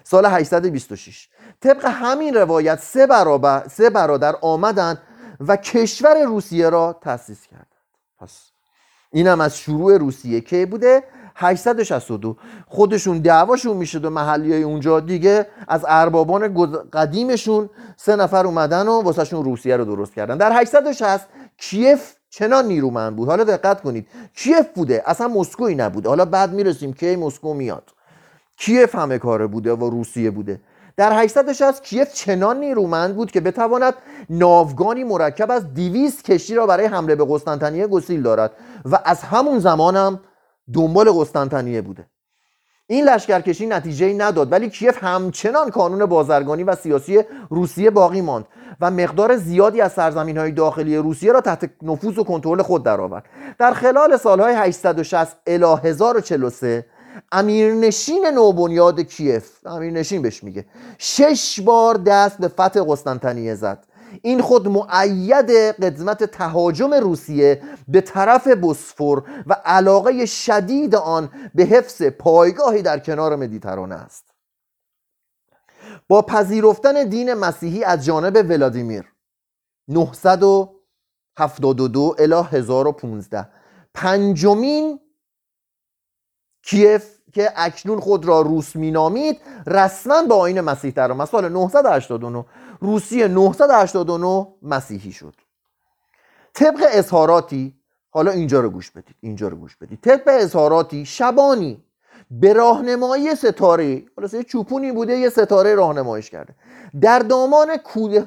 سال 0.04 0.26
826 0.26 1.28
طبق 1.60 1.84
همین 1.84 2.34
روایت 2.34 2.80
سه 2.80 3.06
برابر 3.06 3.68
سه 3.68 3.90
برادر 3.90 4.36
آمدن 4.40 4.98
و 5.40 5.56
کشور 5.56 6.22
روسیه 6.24 6.70
را 6.70 6.98
تأسیس 7.00 7.46
کردند. 7.46 7.66
پس 8.18 8.50
اینم 9.12 9.40
از 9.40 9.58
شروع 9.58 9.96
روسیه 9.96 10.40
که 10.40 10.66
بوده. 10.66 11.02
862 11.34 12.36
خودشون 12.66 13.18
دعواشون 13.18 13.76
می‌شد 13.76 14.04
و 14.04 14.10
محلی 14.10 14.52
های 14.52 14.62
اونجا 14.62 15.00
دیگه 15.00 15.46
از 15.68 15.84
اربابان 15.88 16.70
قدیمشون 16.92 17.70
سه 17.96 18.16
نفر 18.16 18.46
اومدن 18.46 18.88
و 18.88 19.02
واسهشون 19.02 19.44
روسیه 19.44 19.76
رو 19.76 19.84
درست 19.84 20.14
کردن. 20.14 20.36
در 20.36 20.60
860 20.60 21.28
کیف 21.58 22.14
چنان 22.30 22.64
نیرومند 22.64 23.16
بود. 23.16 23.28
حالا 23.28 23.44
دقت 23.44 23.80
کنید. 23.80 24.08
کیف 24.34 24.68
بوده. 24.74 25.02
اصلا 25.06 25.28
مسکوی 25.28 25.74
نبوده 25.74 26.08
حالا 26.08 26.24
بعد 26.24 26.52
می‌رسیم 26.52 26.92
کی 26.92 27.16
مسکو 27.16 27.54
میاد. 27.54 27.90
کیف 28.56 28.94
همه 28.94 29.18
کاره 29.18 29.46
بوده 29.46 29.74
و 29.74 29.90
روسیه 29.90 30.30
بوده. 30.30 30.60
در 30.96 31.22
860 31.22 31.82
کیف 31.82 32.12
چنان 32.12 32.60
نیرومند 32.60 33.16
بود 33.16 33.30
که 33.30 33.40
بتواند 33.40 33.94
ناوگانی 34.30 35.04
مرکب 35.04 35.50
از 35.50 35.74
200 35.74 36.24
کشتی 36.24 36.54
را 36.54 36.66
برای 36.66 36.86
حمله 36.86 37.14
به 37.14 37.26
قسطنطنیه 37.28 37.86
گسیل 37.86 38.22
دارد 38.22 38.52
و 38.84 38.98
از 39.04 39.22
همون 39.22 39.58
زمانم 39.58 40.20
دنبال 40.74 41.12
قسطنطنیه 41.12 41.82
بوده. 41.82 42.06
این 42.86 43.04
لشکرکشی 43.04 43.66
نتیجه 43.66 44.14
نداد 44.14 44.52
ولی 44.52 44.70
کیف 44.70 45.04
همچنان 45.04 45.70
کانون 45.70 46.06
بازرگانی 46.06 46.64
و 46.64 46.74
سیاسی 46.74 47.22
روسیه 47.50 47.90
باقی 47.90 48.20
ماند 48.20 48.44
و 48.80 48.90
مقدار 48.90 49.36
زیادی 49.36 49.80
از 49.80 49.92
سرزمین 49.92 50.38
های 50.38 50.52
داخلی 50.52 50.96
روسیه 50.96 51.32
را 51.32 51.40
تحت 51.40 51.70
نفوذ 51.82 52.18
و 52.18 52.24
کنترل 52.24 52.62
خود 52.62 52.84
درآورد. 52.84 53.24
در 53.58 53.72
خلال 53.72 54.16
سالهای 54.16 54.54
860 54.54 55.36
الی 55.46 55.74
1043 55.84 56.86
امیرنشین 57.32 58.26
نوبنیاد 58.26 59.00
کیف. 59.00 59.66
امیرنشین 59.66 60.22
بهش 60.22 60.44
میگه. 60.44 60.66
شش 60.98 61.60
بار 61.60 61.94
دست 61.94 62.38
به 62.38 62.48
فتح 62.48 62.80
قسطنطنیه 62.88 63.54
زد. 63.54 63.86
این 64.22 64.42
خود 64.42 64.68
معید 64.68 65.50
قدمت 65.50 66.24
تهاجم 66.24 66.94
روسیه 66.94 67.62
به 67.88 68.00
طرف 68.00 68.46
بسفور 68.46 69.24
و 69.46 69.56
علاقه 69.64 70.26
شدید 70.26 70.94
آن 70.94 71.30
به 71.54 71.64
حفظ 71.64 72.02
پایگاهی 72.02 72.82
در 72.82 72.98
کنار 72.98 73.36
مدیترانه 73.36 73.94
است. 73.94 74.24
با 76.08 76.22
پذیرفتن 76.22 77.08
دین 77.08 77.34
مسیحی 77.34 77.84
از 77.84 78.04
جانب 78.04 78.50
ولادیمیر 78.50 79.12
972 79.88 82.14
الی 82.18 82.42
1015 82.50 83.48
پنجمین 83.94 85.00
کیف 86.66 87.16
که 87.32 87.52
اکنون 87.56 88.00
خود 88.00 88.24
را 88.24 88.40
روس 88.40 88.76
مینامید 88.76 89.40
رسما 89.66 90.22
با 90.22 90.36
آین 90.36 90.60
مسیح 90.60 90.90
در 90.90 91.12
آمد. 91.12 91.28
سال 91.28 91.48
989 91.48 92.44
روسیه 92.80 93.28
989 93.28 94.46
مسیحی 94.62 95.12
شد. 95.12 95.34
طبق 96.54 96.86
اظهاراتی 96.90 97.74
حالا 98.10 98.30
اینجا 98.30 98.60
رو 98.60 98.70
گوش 98.70 98.90
بدید 98.90 99.16
اینجا 99.20 99.48
رو 99.48 99.56
گوش 99.56 99.76
بدید. 99.76 100.00
طبق 100.00 100.22
اظهاراتی 100.26 101.06
شبانی 101.06 101.84
به 102.30 102.52
راهنمایی 102.52 103.34
ستاره 103.34 104.02
حالا 104.16 104.42
چوپونی 104.42 104.92
بوده 104.92 105.16
یه 105.16 105.28
ستاره 105.28 105.74
راهنماییش 105.74 106.30
کرده. 106.30 106.54
در 107.00 107.18
دامان 107.18 107.76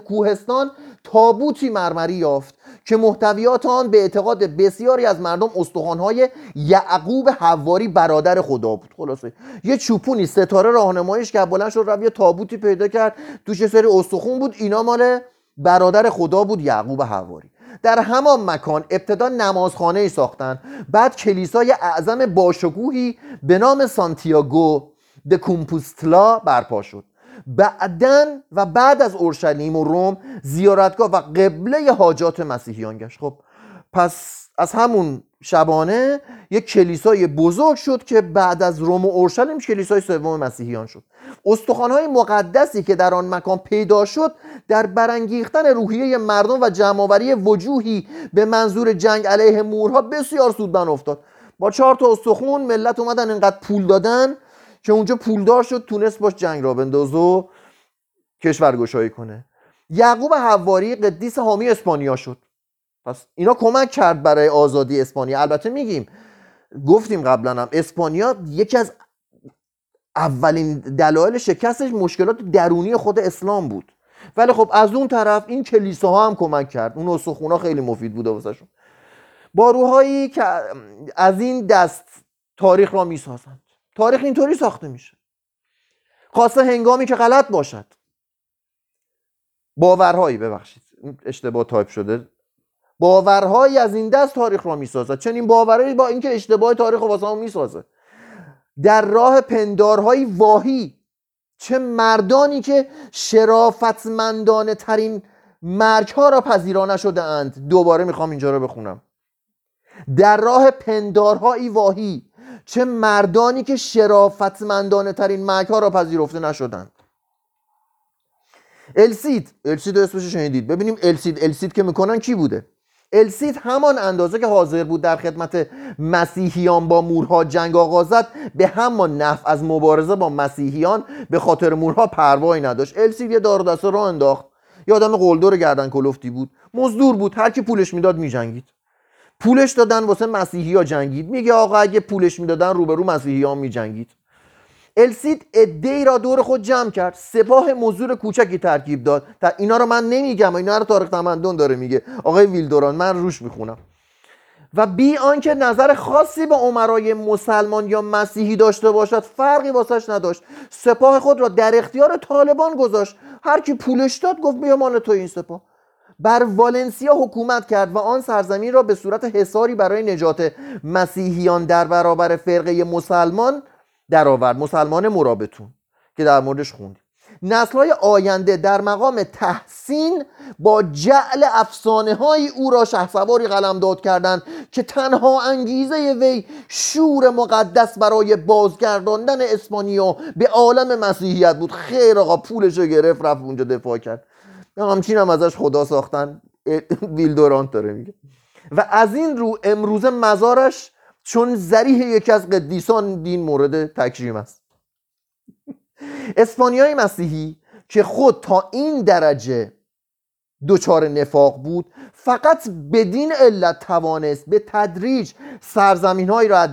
کوهستان 0.05 0.71
تابوتی 1.03 1.69
مرمری 1.69 2.13
یافت. 2.13 2.55
که 2.85 2.97
محتویات 2.97 3.65
آن 3.65 3.91
به 3.91 4.01
اعتقاد 4.01 4.43
بسیاری 4.43 5.05
از 5.05 5.19
مردم 5.19 5.49
استخوانهای 5.55 6.29
یعقوب 6.55 7.29
حواری 7.29 7.87
برادر 7.87 8.41
خدا 8.41 8.75
بود. 8.75 8.93
خلاصه. 8.97 9.33
یه 9.63 9.77
چوپونی 9.77 10.25
ستاره 10.25 10.71
راهنماییش 10.71 11.31
کرد 11.31 11.49
بلند 11.49 11.69
شد 11.69 11.83
رفت 11.87 12.03
یه 12.03 12.09
تابوتی 12.09 12.57
پیدا 12.57 12.87
کرد. 12.87 13.15
توش 13.45 13.67
سری 13.67 13.87
استخون 13.87 14.39
بود. 14.39 14.55
اینا 14.57 14.83
مال 14.83 15.19
برادر 15.57 16.09
خدا 16.09 16.43
بود 16.43 16.61
یعقوب 16.61 17.01
حواری. 17.01 17.49
در 17.83 17.99
همان 17.99 18.45
مکان 18.45 18.83
ابتدا 18.89 19.29
نمازخانه 19.29 19.99
ای 19.99 20.09
ساختن. 20.09 20.59
بعد 20.89 21.15
کلیسای 21.15 21.71
اعظم 21.81 22.25
باشکوهی 22.25 23.17
به 23.43 23.57
نام 23.57 23.87
سانتیاگو 23.87 24.89
د 25.29 25.33
کومپوستلا 25.33 26.39
برپا 26.39 26.81
شد. 26.81 27.03
بعدا 27.57 28.25
و 28.51 28.65
بعد 28.65 29.01
از 29.01 29.15
اورشلیم 29.15 29.75
و 29.75 29.83
روم 29.83 30.17
زیارتگاه 30.43 31.11
و 31.11 31.15
قبله 31.15 31.93
حاجات 31.93 32.39
مسیحیان 32.39 32.97
گشت. 32.97 33.19
خب 33.19 33.33
پس 33.93 34.47
از 34.57 34.71
همون 34.71 35.23
شبانه 35.41 36.21
یک 36.51 36.65
کلیسای 36.65 37.27
بزرگ 37.27 37.75
شد 37.75 38.03
که 38.03 38.21
بعد 38.21 38.63
از 38.63 38.79
روم 38.79 39.05
و 39.05 39.09
اورشلیم 39.09 39.59
کلیسای 39.59 40.01
سوم 40.01 40.39
مسیحیان 40.39 40.85
شد. 40.85 41.03
استخوانهای 41.45 42.07
مقدسی 42.07 42.83
که 42.83 42.95
در 42.95 43.13
آن 43.13 43.33
مکان 43.33 43.57
پیدا 43.57 44.05
شد 44.05 44.35
در 44.67 44.85
برانگیختن 44.85 45.65
روحیه 45.65 46.17
مردم 46.17 46.61
و 46.61 46.69
جمعآوری 46.69 47.33
وجوهی 47.33 48.07
به 48.33 48.45
منظور 48.45 48.93
جنگ 48.93 49.27
علیه 49.27 49.61
مورها 49.61 50.01
بسیار 50.01 50.51
سودمند 50.51 50.89
افتاد. 50.89 51.23
با 51.59 51.71
چهار 51.71 51.95
تا 51.95 52.11
استخون 52.11 52.61
ملت 52.61 52.99
اومدن 52.99 53.31
اینقدر 53.31 53.57
پول 53.61 53.87
دادن 53.87 54.35
که 54.83 54.91
اونجا 54.93 55.15
پولدار 55.15 55.63
شد 55.63 55.85
تونست 55.87 56.19
باش 56.19 56.35
جنگ 56.35 56.63
را 56.63 56.73
بنداز 56.73 57.13
و 57.13 57.49
کشورگشایی 58.43 59.09
کنه. 59.09 59.45
یعقوب 59.89 60.33
حواری 60.33 60.95
قدیس 60.95 61.39
حامی 61.39 61.69
اسپانیا 61.69 62.15
شد. 62.15 62.37
پس 63.05 63.25
اینا 63.35 63.53
کمک 63.53 63.91
کرد 63.91 64.23
برای 64.23 64.49
آزادی 64.49 65.01
اسپانیا. 65.01 65.41
البته 65.41 65.69
میگیم 65.69 66.07
گفتیم 66.87 67.21
قبلا 67.21 67.61
هم 67.61 67.69
اسپانیا 67.71 68.35
یکی 68.47 68.77
از 68.77 68.93
اولین 70.15 70.79
دلایل 70.79 71.37
شکستش 71.37 71.91
مشکلات 71.91 72.37
درونی 72.37 72.95
خود 72.95 73.19
اسلام 73.19 73.69
بود. 73.69 73.91
ولی 74.37 74.53
خب 74.53 74.69
از 74.73 74.93
اون 74.93 75.07
طرف 75.07 75.45
این 75.47 75.63
کلیساها 75.63 76.27
هم 76.27 76.35
کمک 76.35 76.69
کرد. 76.69 76.97
اون 76.97 77.07
استخونا 77.07 77.57
خیلی 77.57 77.81
مفید 77.81 78.15
بوده 78.15 78.29
واسهشون. 78.29 78.67
باروهایی 79.53 80.29
که 80.29 80.43
از 81.15 81.39
این 81.39 81.65
دست 81.65 82.03
تاریخ 82.57 82.93
را 82.93 83.03
می‌سازند. 83.03 83.61
تاریخ 83.99 84.23
اینطوری 84.23 84.55
ساخته 84.55 84.87
میشه. 84.87 85.17
خاصه 86.33 86.63
هنگامی 86.63 87.05
که 87.05 87.15
غلط 87.15 87.47
باشد. 87.47 87.85
باورهایی 89.77 90.37
ببخشید. 90.37 90.83
اشتباه 91.25 91.63
تایپ 91.63 91.87
شده. 91.87 92.29
باورهایی 92.99 93.77
از 93.77 93.95
این 93.95 94.09
دست 94.09 94.35
تاریخ 94.35 94.65
را 94.65 94.75
می‌سازد. 94.75 95.19
چنین 95.19 95.47
باورهایی 95.47 95.93
با 95.93 96.07
اینکه 96.07 96.35
اشتباه 96.35 96.73
تاریخ 96.73 97.01
واسه 97.01 97.35
می‌سازه. 97.35 97.83
در 98.83 99.05
راه 99.05 99.41
پندارهای 99.41 100.25
واهی. 100.25 100.99
چه 101.57 101.79
مردانی 101.79 102.61
که 102.61 102.87
شرافتمندانه 103.11 104.75
ترین 104.75 105.23
مرگ 105.61 106.09
ها 106.09 106.29
را 106.29 106.41
پذیرا 106.41 106.85
نشده 106.85 107.23
اند 107.23 107.67
دوباره 107.69 108.03
می‌خوام 108.03 108.29
اینجا 108.29 108.51
رو 108.51 108.67
بخونم. 108.67 109.01
در 110.17 110.37
راه 110.37 110.71
پندارهای 110.71 111.69
واهی. 111.69 112.28
چه 112.71 112.85
مردانی 112.85 113.63
که 113.63 113.75
شرافتمندانه 113.75 115.13
ترین 115.13 115.45
مرگ 115.45 115.67
ها 115.67 115.79
را 115.79 115.89
پذیرفته 115.89 116.39
نشدند. 116.39 116.91
السید 118.95 119.53
السید 119.65 119.97
اسمش 119.97 120.23
شنیدید. 120.23 120.67
ببینیم 120.67 120.97
السید 121.03 121.43
السید 121.43 121.73
که 121.73 121.83
می‌کنن 121.83 122.19
کی 122.19 122.35
بوده؟ 122.35 122.65
السید 123.13 123.59
همان 123.63 123.97
اندازه 123.97 124.39
که 124.39 124.47
حاضر 124.47 124.83
بود 124.83 125.01
در 125.01 125.15
خدمت 125.15 125.67
مسیحیان 125.99 126.87
با 126.87 127.01
مورها 127.01 127.43
جنگ 127.43 127.75
آغازد 127.75 128.27
به 128.55 128.67
همان 128.67 129.17
نفع 129.17 129.49
از 129.49 129.63
مبارزه 129.63 130.15
با 130.15 130.29
مسیحیان 130.29 131.03
به 131.29 131.39
خاطر 131.39 131.73
مورها 131.73 132.07
پروایی 132.07 132.61
نداشت. 132.61 132.97
السید 132.97 133.31
یه 133.31 133.39
دار 133.39 133.59
دسته 133.59 133.89
را 133.89 134.07
انداخت. 134.07 134.45
یه 134.87 134.93
آدم 134.93 135.17
قلدر 135.17 135.57
گردن 135.57 135.89
کلفتی 135.89 136.29
بود. 136.29 136.49
مزدور 136.73 137.15
بود. 137.15 137.33
هر 137.35 137.49
کی 137.49 137.61
پولش 137.61 137.93
می‌داد 137.93 138.17
میجنگید. 138.17 138.78
پولش 139.39 139.71
دادن 139.71 140.03
واسه 140.03 140.25
مسیحی 140.25 140.75
ها 140.75 140.83
جنگید. 140.83 141.29
میگه 141.29 141.53
آقا 141.53 141.77
اگه 141.77 141.99
پولش 141.99 142.39
می‌دادن 142.39 142.73
روبرو 142.73 143.03
مسیحی 143.03 143.43
ها 143.43 143.55
میجنگید. 143.55 144.11
السید 144.97 145.45
ای 145.83 146.05
را 146.05 146.17
دور 146.17 146.41
خود 146.41 146.61
جمع 146.61 146.89
کرد. 146.89 147.13
سپاه 147.13 147.73
مزور 147.73 148.15
کوچکی 148.15 148.57
ترکیب 148.57 149.03
داد. 149.03 149.23
تا 149.41 149.51
اینا 149.57 149.77
رو 149.77 149.85
من 149.85 150.09
نمیگم 150.09 150.55
اینا 150.55 150.77
رو 150.77 150.83
تاریخ 150.83 151.09
تمدن 151.09 151.55
داره 151.55 151.75
میگه. 151.75 152.01
آقای 152.23 152.45
ویلدوران 152.45 152.95
من 152.95 153.17
روش 153.17 153.41
می‌خونم. 153.41 153.77
و 154.73 154.87
بی 154.87 155.17
آنکه 155.17 155.53
نظر 155.53 155.93
خاصی 155.93 156.45
به 156.45 156.55
عمرای 156.55 157.13
مسلمان 157.13 157.89
یا 157.89 158.01
مسیحی 158.01 158.55
داشته 158.55 158.91
باشد 158.91 159.19
فرقی 159.19 159.69
واسش 159.69 160.09
نداشت. 160.09 160.43
سپاه 160.69 161.19
خود 161.19 161.39
را 161.39 161.47
در 161.47 161.71
اختیار 161.75 162.17
طالبان 162.17 162.75
گذاشت. 162.75 163.15
هر 163.43 163.59
کی 163.59 163.73
پولش 163.73 164.17
داد 164.17 164.39
گفت 164.39 164.57
بیا 164.57 164.75
مال 164.75 164.99
تو 164.99 165.11
این 165.11 165.27
سپاه. 165.27 165.61
بر 166.19 166.43
والنسیا 166.55 167.13
حکومت 167.13 167.67
کرد 167.67 167.95
و 167.95 167.97
آن 167.97 168.21
سرزمین 168.21 168.73
را 168.73 168.83
به 168.83 168.95
صورت 168.95 169.35
حساری 169.35 169.75
برای 169.75 170.03
نجات 170.03 170.51
مسیحیان 170.83 171.65
در 171.65 171.85
برابر 171.85 172.35
فرقه 172.35 172.83
مسلمان 172.83 173.63
درآورد. 174.09 174.57
مسلمان 174.57 175.07
مرابطون 175.07 175.67
که 176.17 176.23
در 176.23 176.39
موردش 176.39 176.73
خوندیم. 176.73 177.03
نسلهای 177.43 177.91
آینده 177.91 178.57
در 178.57 178.81
مقام 178.81 179.23
تحسین 179.23 180.25
با 180.59 180.83
جعل 180.83 181.43
افسانه 181.51 182.15
های 182.15 182.47
او 182.47 182.69
را 182.69 182.85
شهسواری 182.85 183.47
قلمداد 183.47 184.01
کردند 184.01 184.43
که 184.71 184.83
تنها 184.83 185.41
انگیزه 185.41 186.15
وی 186.19 186.45
شور 186.67 187.29
مقدس 187.29 187.97
برای 187.97 188.35
بازگرداندن 188.35 189.41
اسپانیا 189.41 190.17
به 190.35 190.47
عالم 190.47 190.99
مسیحیت 190.99 191.55
بود. 191.55 191.71
خیر 191.71 192.19
آقا 192.19 192.37
پولش 192.37 192.77
رو 192.77 192.85
گرفت 192.85 193.25
رفت 193.25 193.41
اونجا 193.41 193.63
دفاع 193.63 193.97
کرد. 193.97 194.23
همچین 194.77 195.17
هم 195.17 195.29
ازش 195.29 195.55
خدا 195.55 195.85
ساختن. 195.85 196.41
ویلدورانت 197.01 197.71
داره 197.71 197.93
میگه. 197.93 198.13
و 198.71 198.87
از 198.89 199.15
این 199.15 199.37
رو 199.37 199.57
امروز 199.63 200.05
مزارش 200.05 200.91
چون 201.23 201.55
زریح 201.55 202.07
یکی 202.07 202.31
از 202.31 202.49
قدیسان 202.49 203.23
دین 203.23 203.43
مورد 203.43 203.85
تکریم 203.85 204.35
است. 204.35 204.61
اسپانیای 206.37 206.93
مسیحی 206.93 207.59
که 207.89 208.03
خود 208.03 208.41
تا 208.41 208.69
این 208.73 209.01
درجه 209.01 209.73
دچار 210.67 211.07
نفاق 211.07 211.63
بود 211.63 211.85
فقط 212.13 212.69
بدین 212.93 213.31
علت 213.31 213.79
توانست 213.79 214.49
به 214.49 214.63
تدریج 214.67 215.33
سرزمین 215.61 216.29
هایی 216.29 216.49
را 216.49 216.67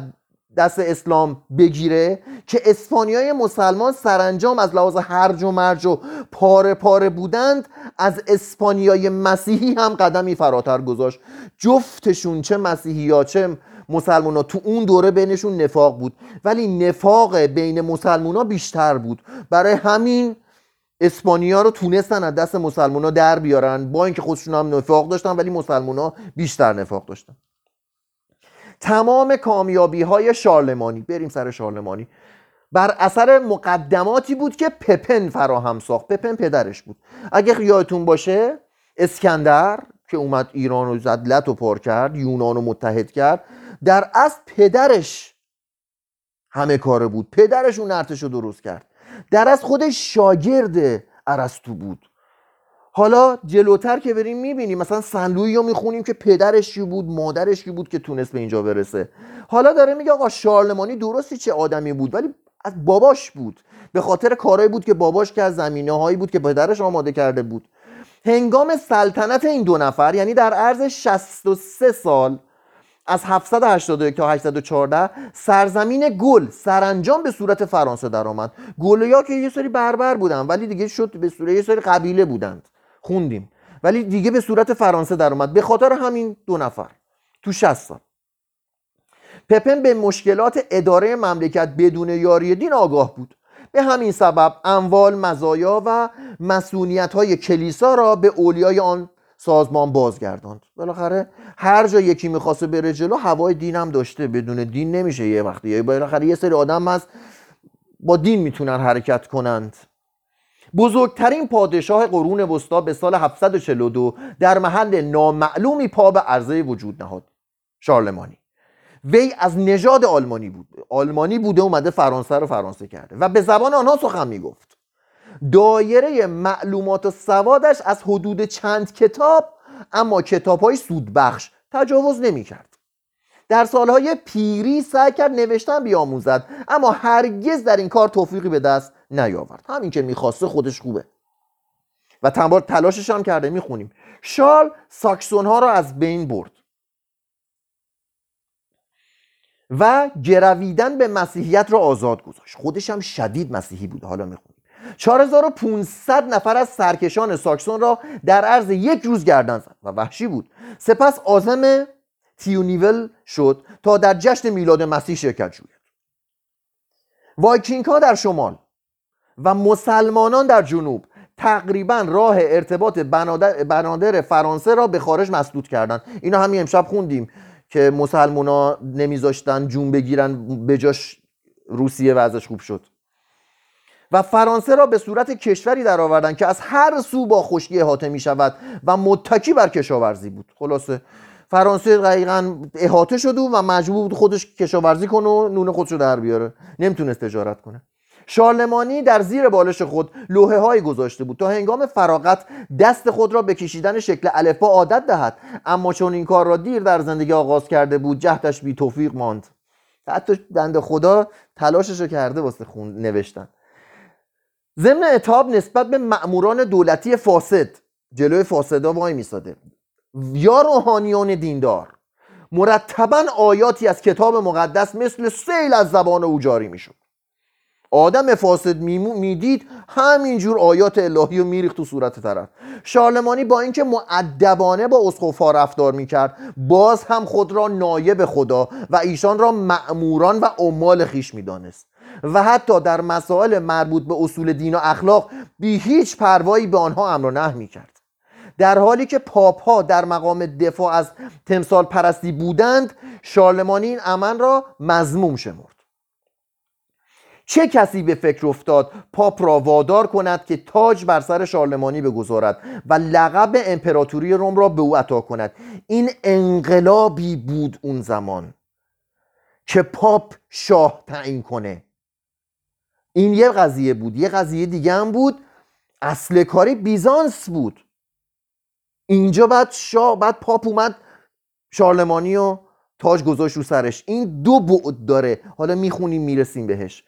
دست 0.57 0.79
اسلام 0.79 1.43
بگیره 1.59 2.23
که 2.47 2.61
اسپانیای 2.65 3.33
مسلمان 3.33 3.93
سرانجام 3.93 4.59
از 4.59 4.75
لحاظ 4.75 4.97
هرج 4.97 5.43
و 5.43 5.51
مرج 5.51 5.87
و 5.87 6.01
پاره 6.33 6.75
پاره 6.75 7.11
بودند 7.11 7.69
از 7.99 8.23
اسپانیای 8.27 9.09
مسیحی 9.09 9.75
هم 9.75 9.95
قدمی 9.95 10.35
فراتر 10.35 10.81
گذاشت. 10.81 11.21
جفتشون 11.59 12.43
چه 12.43 12.57
مسیحی 12.57 13.11
ها 13.11 13.25
چه 13.25 13.59
مسلمان 13.89 14.37
ها 14.37 14.43
تو 14.43 14.61
اون 14.65 14.85
دوره 14.85 15.11
بینشون 15.11 15.63
نفاق 15.63 15.99
بود. 15.99 16.13
ولی 16.45 16.89
نفاق 16.89 17.37
بین 17.39 17.81
مسلمان 17.81 18.37
ها 18.37 18.45
بیشتر 18.45 18.99
بود. 18.99 19.23
برای 19.51 19.73
همین 19.73 20.37
اسپانیا 21.01 21.63
رو 21.63 21.71
تونستن 21.71 22.25
از 22.25 22.35
دست 22.35 22.55
مسلمان 22.55 23.05
ها 23.05 23.11
در 23.11 23.39
بیارن. 23.39 23.93
با 23.93 24.05
اینکه 24.05 24.23
خودشون 24.23 24.55
هم 24.55 24.75
نفاق 24.75 25.09
داشتن 25.09 25.37
ولی 25.37 25.51
مسلمان 25.51 25.99
ها 25.99 26.15
بیشتر 26.37 26.73
نفاق 26.73 27.07
داشتن. 27.07 27.37
تمام 28.81 29.37
کامیابی 29.37 30.03
های 30.03 30.35
شارلمانی. 30.35 31.01
بریم 31.01 31.29
سر 31.29 31.51
شارلمانی. 31.51 32.09
بر 32.73 32.95
اثر 32.99 33.39
مقدماتی 33.39 34.35
بود 34.35 34.57
که 34.57 34.69
پپن 34.69 35.29
فراهم 35.29 35.79
ساخت. 35.79 36.09
پپن 36.09 36.37
پدرش 36.37 36.83
بود. 36.83 36.97
اگه 37.33 37.65
یادتون 37.65 38.05
باشه 38.05 38.59
اسکندر 38.97 39.81
که 40.11 40.17
اومد 40.17 40.49
ایران 40.53 40.89
و 40.89 40.99
زدلت 40.99 41.49
و 41.49 41.55
پر 41.55 41.79
کرد 41.79 42.17
یونان 42.17 42.55
رو 42.55 42.61
متحد 42.61 43.11
کرد 43.11 43.45
در 43.85 44.11
اصل 44.15 44.41
پدرش 44.47 45.35
همه 46.51 46.79
کاره 46.79 47.07
بود. 47.07 47.29
پدرش 47.33 47.79
اون 47.79 47.91
ارتش 47.91 48.23
رو 48.23 48.29
درست 48.29 48.63
کرد. 48.63 48.87
در 49.31 49.49
از 49.49 49.63
خودش 49.63 50.15
شاگرد 50.15 51.03
ارسطو 51.27 51.75
بود. 51.75 52.09
حالا 52.99 53.39
جلوتر 53.47 53.99
که 53.99 54.15
بریم 54.15 54.41
می‌بینیم 54.41 54.79
مثلا 54.79 55.01
سنلوی 55.01 55.57
رو 55.57 55.63
می‌خونیم 55.63 56.03
که 56.03 56.13
پدرش 56.13 56.75
کی 56.75 56.83
بود 56.83 57.05
مادرش 57.05 57.65
کی 57.65 57.71
بود 57.71 57.89
که 57.89 57.99
تونست 57.99 58.33
به 58.33 58.39
اینجا 58.39 58.63
برسه. 58.63 59.09
حالا 59.49 59.73
داره 59.73 59.95
میگه 59.95 60.13
آقا 60.13 60.29
شارلمانی 60.29 60.97
درستی 60.97 61.37
چه 61.37 61.53
آدمی 61.53 61.93
بود 61.93 62.15
ولی 62.15 62.35
از 62.65 62.85
باباش 62.85 63.31
بود. 63.31 63.61
به 63.93 64.01
خاطر 64.01 64.35
کارهایی 64.35 64.69
بود 64.69 64.85
که 64.85 64.95
باباش 64.95 65.33
که 65.33 65.43
از 65.43 65.57
زمینه 65.57 65.93
هایی 65.93 66.17
بود 66.17 66.31
که 66.31 66.39
پدرش 66.39 66.81
آماده 66.81 67.13
کرده 67.13 67.43
بود. 67.43 67.69
هنگام 68.25 68.77
سلطنت 68.77 69.45
این 69.45 69.63
دو 69.63 69.79
نفر 69.79 70.15
یعنی 70.15 70.35
در 70.35 70.55
عرض 70.55 70.83
63 70.83 71.93
سال 71.93 72.39
از 73.07 73.25
781 73.25 74.17
تا 74.17 74.29
814 74.29 75.11
سرزمین 75.33 76.19
گل 76.19 76.51
سرانجام 76.51 77.23
به 77.23 77.31
صورت 77.31 77.65
فرانسه 77.65 78.09
درآمد. 78.09 78.53
گلیا 78.81 79.23
که 79.23 79.33
یه 79.33 79.49
سری 79.49 79.69
بربر 79.69 80.15
بودن 80.15 80.47
ولی 80.47 80.67
دیگه 80.67 80.89
شد 80.89 81.17
به 81.19 81.29
صورت 81.29 81.53
یه 81.53 81.63
سری 81.63 81.81
قبیله 81.81 82.25
بودند. 82.25 82.69
خوندیم. 83.07 83.53
ولی 83.83 84.05
دیگه 84.05 84.31
به 84.31 84.41
صورت 84.41 84.73
فرانسه 84.75 85.17
درآمد 85.17 85.53
به 85.53 85.63
خاطر 85.63 85.93
همین 85.93 86.37
دو 86.47 86.57
نفر. 86.59 86.91
تو 87.43 87.53
60 87.53 87.75
سال. 87.75 87.99
پپن 89.49 89.83
به 89.83 89.95
مشکلات 89.95 90.67
اداره 90.71 91.17
مملکت 91.17 91.69
بدون 91.79 92.09
یاری 92.09 92.55
دین 92.55 92.73
آگاه 92.73 93.17
بود. 93.17 93.35
به 93.73 93.83
همین 93.83 94.13
سبب 94.13 94.55
اموال 94.65 95.15
مزایا 95.15 95.83
و 95.87 96.09
مسئولیت 96.41 97.13
های 97.13 97.37
کلیسا 97.37 97.95
را 97.95 98.17
به 98.17 98.29
اولیای 98.29 98.81
آن 98.81 99.11
سازمان 99.37 99.93
بازگرداند. 99.93 100.67
بالاخره 100.77 101.31
هر 101.59 101.87
جا 101.87 102.01
یکی 102.01 102.29
می‌خواسته 102.29 102.67
بره 102.67 102.93
جلو 102.93 103.17
هوای 103.17 103.55
دین 103.55 103.77
هم 103.77 103.91
داشته. 103.91 104.27
بدون 104.27 104.65
دین 104.65 104.93
نمیشه. 104.93 105.27
یه 105.27 105.43
وقتی. 105.43 105.83
بالاخره 105.83 106.27
یه 106.27 106.35
سری 106.35 106.55
آدم 106.55 106.89
هست 106.89 107.09
با 108.01 108.17
دین 108.17 108.41
می‌تونن 108.41 108.81
حرکت 108.81 109.27
کنند. 109.27 109.77
بزرگترین 110.77 111.49
پادشاه 111.49 112.07
قرون 112.07 112.41
وسطا 112.41 112.81
به 112.81 112.93
سال 112.93 113.15
742 113.15 114.15
در 114.41 114.59
محل 114.59 115.01
نامعلومی 115.01 115.89
پا 115.89 116.11
به 116.11 116.21
عرضه 116.21 116.63
وجود 116.63 117.03
نهاد. 117.03 117.23
شارلمانی. 117.81 118.39
وی 119.05 119.35
از 119.39 119.59
نژاد 119.59 120.05
آلمانی 120.05 120.51
بود. 120.51 120.67
آلمانی 120.91 121.39
بوده 121.39 121.63
اومده 121.63 121.91
فرانسه 121.91 122.39
رو 122.39 122.47
فرانسه 122.47 122.87
کرده 122.87 123.17
و 123.17 123.29
به 123.29 123.41
زبان 123.41 123.75
آنها 123.75 123.97
سخن 123.97 124.29
می‌گفت. 124.29 124.77
دایره 125.53 126.27
معلومات 126.27 127.07
و 127.07 127.11
سوادش 127.11 127.81
از 127.85 128.03
حدود 128.03 128.45
چند 128.45 128.93
کتاب 128.93 129.49
اما 129.93 130.23
کتاب 130.23 130.61
های 130.61 130.77
سودبخش 130.77 131.51
تجاوز 131.73 132.21
نمی 132.21 132.45
کرد 132.45 132.77
در 133.49 133.65
سالهای 133.65 134.17
پیری 134.25 134.83
سعی 134.83 135.13
کرد 135.13 135.31
نوشتن 135.31 135.85
بیاموزد 135.85 136.47
اما 136.69 136.91
هرگز 136.91 137.65
در 137.65 137.77
این 137.77 137.89
کار 137.89 138.09
توفیقی 138.09 138.49
به 138.49 138.61
دست 138.61 138.93
نیاورد. 139.11 139.65
همین 139.69 139.91
که 139.91 140.03
می‌خواسته 140.03 140.47
خودش 140.47 140.81
خوبه 140.81 141.05
و 142.23 142.31
تنبار 142.31 142.61
تلاشش 142.61 143.11
هم 143.11 143.23
کرده 143.23 143.51
می‌خونیم. 143.51 143.93
شال 144.23 144.71
ساکسون 144.89 145.47
ها 145.47 145.59
را 145.59 145.71
از 145.71 145.99
بین 145.99 146.29
برد. 146.29 146.51
و 149.71 150.11
گرویدن 150.25 150.99
به 150.99 151.09
مسیحیت 151.09 151.67
را 151.71 151.79
آزاد 151.79 152.23
گذاشت. 152.23 152.57
خودش 152.57 152.91
هم 152.91 153.01
شدید 153.01 153.53
مسیحی 153.53 153.87
بود. 153.87 154.05
حالا 154.05 154.25
می‌خونیم. 154.25 154.63
4500 154.97 156.35
نفر 156.35 156.57
از 156.57 156.69
سرکشان 156.69 157.37
ساکسون 157.37 157.81
را 157.81 157.99
در 158.27 158.45
عرض 158.45 158.71
یک 158.71 159.03
روز 159.03 159.25
گردن 159.25 159.59
زد 159.59 159.77
و 159.83 159.89
وحشی 159.89 160.27
بود. 160.27 160.51
سپس 160.79 161.19
عازم 161.19 161.87
تیونویل 162.39 163.09
شد 163.27 163.67
تا 163.83 163.99
در 163.99 164.15
جشن 164.15 164.51
میلاد 164.51 164.83
مسیح 164.83 165.17
شرکت 165.17 165.53
جوید. 165.53 165.71
وایکینگ 167.39 167.85
ها 167.85 167.99
در 167.99 168.15
شمال 168.15 168.59
و 169.45 169.55
مسلمانان 169.55 170.47
در 170.47 170.63
جنوب 170.63 171.05
تقریبا 171.37 172.05
راه 172.09 172.37
ارتباط 172.39 172.99
بنادر 173.69 174.21
فرانسه 174.21 174.75
را 174.75 174.87
به 174.87 174.99
خارج 174.99 175.31
مسدود 175.31 175.69
کردند. 175.69 176.03
اینا 176.23 176.41
همین 176.41 176.61
امشب 176.61 176.87
خوندیم 176.89 177.29
که 177.69 177.91
مسلمونا 177.91 178.79
نمیذاشتن 178.83 179.69
جون 179.69 179.91
بگیرن 179.91 180.67
به 180.67 180.79
جاش 180.79 181.21
روسیه 181.69 182.15
وضعش 182.15 182.47
خوب 182.47 182.61
شد. 182.61 182.87
و 184.13 184.23
فرانسه 184.23 184.75
را 184.75 184.87
به 184.87 184.99
صورت 184.99 185.31
کشوری 185.31 185.85
درآوردن 185.85 186.35
که 186.35 186.47
از 186.47 186.61
هر 186.61 187.01
سو 187.01 187.27
با 187.27 187.43
خشکی 187.43 187.81
احاطه 187.81 188.09
می 188.09 188.21
شود 188.21 188.57
و 188.85 188.97
متکی 188.97 189.55
بر 189.55 189.69
کشاورزی 189.69 190.31
بود. 190.31 190.53
خلاصه 190.59 191.03
فرانسه 191.51 191.99
دقیقا 191.99 192.57
احاطه 192.75 193.19
شد 193.19 193.39
و 193.39 193.63
مجبور 193.63 194.03
بود 194.09 194.19
خودش 194.19 194.55
کشاورزی 194.55 195.07
کنه 195.07 195.29
و 195.29 195.49
نون 195.49 195.73
خودش 195.73 195.93
رو 195.93 195.99
در 195.99 196.21
بیاره. 196.21 196.53
نمی‌تونست 196.79 197.25
تجارت 197.25 197.61
کنه. 197.61 197.83
شارلمانی 198.27 199.03
در 199.03 199.23
زیر 199.23 199.49
بالش 199.49 199.83
خود 199.83 200.11
لوحه 200.29 200.59
های 200.59 200.81
گذاشته 200.81 201.25
بود 201.25 201.37
تا 201.37 201.49
هنگام 201.49 201.87
فراغت 201.87 202.47
دست 202.81 203.11
خود 203.11 203.35
را 203.35 203.43
به 203.43 203.55
کشیدن 203.55 204.01
شکل 204.01 204.29
الفبا 204.35 204.69
عادت 204.69 205.07
دهد. 205.07 205.39
اما 205.67 205.93
چون 205.93 206.15
این 206.15 206.25
کار 206.25 206.47
را 206.47 206.57
دیر 206.57 206.83
در 206.83 207.01
زندگی 207.01 207.33
آغاز 207.33 207.69
کرده 207.69 207.99
بود 207.99 208.19
جهدش 208.19 208.63
بی 208.63 208.75
توفیق 208.75 209.15
ماند. 209.15 209.47
حتی 210.09 210.41
بنده 210.51 210.81
خدا 210.81 211.27
تلاشش 211.57 212.01
رو 212.01 212.07
کرده 212.07 212.41
واسه 212.41 212.65
خون 212.65 212.99
نوشتن. 212.99 213.49
ضمن 214.81 215.05
اتحاب 215.15 215.49
نسبت 215.49 215.87
به 215.87 215.99
مأموران 215.99 216.65
دولتی 216.65 217.17
فاسد 217.17 217.69
جلوی 218.15 218.43
فاسدا 218.43 218.93
وای 218.93 219.15
میساده. 219.15 219.57
یا 220.33 220.63
روحانیان 220.63 221.35
دیندار 221.35 221.89
مرتبا 222.53 223.25
آیاتی 223.37 223.89
از 223.89 224.01
کتاب 224.01 224.37
مقدس 224.37 224.95
مثل 224.95 225.29
سیل 225.29 225.75
از 225.75 225.91
زبان 225.91 226.25
او 226.25 226.41
جاری 226.41 226.69
می‌شد. 226.69 226.95
آدم 227.91 228.35
فاسد 228.35 228.77
می‌دید 228.81 229.67
همینجور 229.89 230.59
آیات 230.59 230.99
الهی 230.99 231.39
رو 231.39 231.45
میریخت 231.45 231.77
تو 231.77 231.85
صورت 231.85 232.21
طرف. 232.21 232.49
شارلمانی 232.85 233.45
با 233.45 233.61
اینکه 233.61 233.85
معدبانه 233.85 234.89
با 234.89 235.09
اسقفها 235.09 235.51
رفتار 235.51 235.93
می‌کرد 235.93 236.37
باز 236.57 237.05
هم 237.05 237.25
خود 237.25 237.53
را 237.53 237.69
نایب 237.69 238.25
خدا 238.25 238.69
و 238.91 238.97
ایشان 238.97 239.39
را 239.39 239.53
معموران 239.53 240.41
و 240.41 240.47
عمال 240.59 241.05
خیش 241.05 241.35
می‌دانست. 241.35 241.87
و 242.23 242.43
حتی 242.43 242.81
در 242.81 243.01
مسائل 243.01 243.59
مربوط 243.59 244.03
به 244.03 244.15
اصول 244.21 244.53
دین 244.53 244.75
و 244.75 244.79
اخلاق 244.83 245.31
بی 245.59 245.79
هیچ 245.79 246.17
پروایی 246.17 246.67
به 246.67 246.79
آنها 246.79 247.15
امر 247.15 247.27
و 247.27 247.31
نه 247.31 247.55
می‌کرد. 247.55 248.01
در 248.59 248.79
حالی 248.79 249.07
که 249.07 249.19
پاپ 249.19 249.63
ها 249.63 249.83
در 249.83 250.05
مقام 250.05 250.47
دفاع 250.47 250.93
از 250.93 251.11
تمثال 251.47 251.85
پرستی 251.85 252.33
بودند 252.33 252.93
شارلمانی 253.23 253.87
این 253.87 254.01
عمل 254.01 254.39
را 254.39 254.65
مزموم 254.81 255.37
شمرد. 255.37 255.76
چه 257.49 257.69
کسی 257.69 258.03
به 258.03 258.15
فکر 258.15 258.47
افتاد؟ 258.47 258.93
پاپ 259.13 259.43
را 259.43 259.61
وادار 259.61 260.07
کند 260.07 260.45
که 260.45 260.57
تاج 260.57 261.05
بر 261.05 261.21
سر 261.21 261.45
شارلمانی 261.45 262.01
بگذارد 262.01 262.59
و 262.87 262.95
لقب 262.95 263.53
امپراتوری 263.55 264.33
روم 264.33 264.57
را 264.57 264.69
به 264.69 264.83
او 264.83 264.97
عطا 264.97 265.21
کند. 265.21 265.53
این 265.87 266.11
انقلابی 266.25 267.37
بود 267.37 267.79
اون 267.83 268.03
زمان 268.03 268.55
که 269.67 269.83
پاپ 269.83 270.35
شاه 270.49 271.05
تعیین 271.07 271.43
کنه. 271.43 271.85
این 273.13 273.35
یه 273.35 273.51
قضیه 273.51 273.95
بود 273.95 274.17
یه 274.17 274.29
قضیه 274.29 274.67
دیگه 274.67 274.93
هم 274.93 275.13
بود. 275.13 275.39
اصل 276.03 276.45
کاری 276.45 276.75
بیزانس 276.75 277.51
بود. 277.51 277.85
اینجا 279.07 279.47
بعد 279.47 279.71
شاه 279.71 280.19
بعد 280.19 280.41
پاپ 280.41 280.67
اومد 280.67 280.97
شارلمانی 281.71 282.37
و 282.37 282.59
تاج 282.99 283.25
گذاشت 283.25 283.57
رو 283.57 283.63
سرش. 283.63 284.05
این 284.07 284.43
دو 284.43 284.61
بعد 284.61 285.05
داره. 285.07 285.41
حالا 285.57 285.75
می‌خونیم 285.75 286.23
می‌رسیم 286.23 286.67
بهش. 286.67 287.05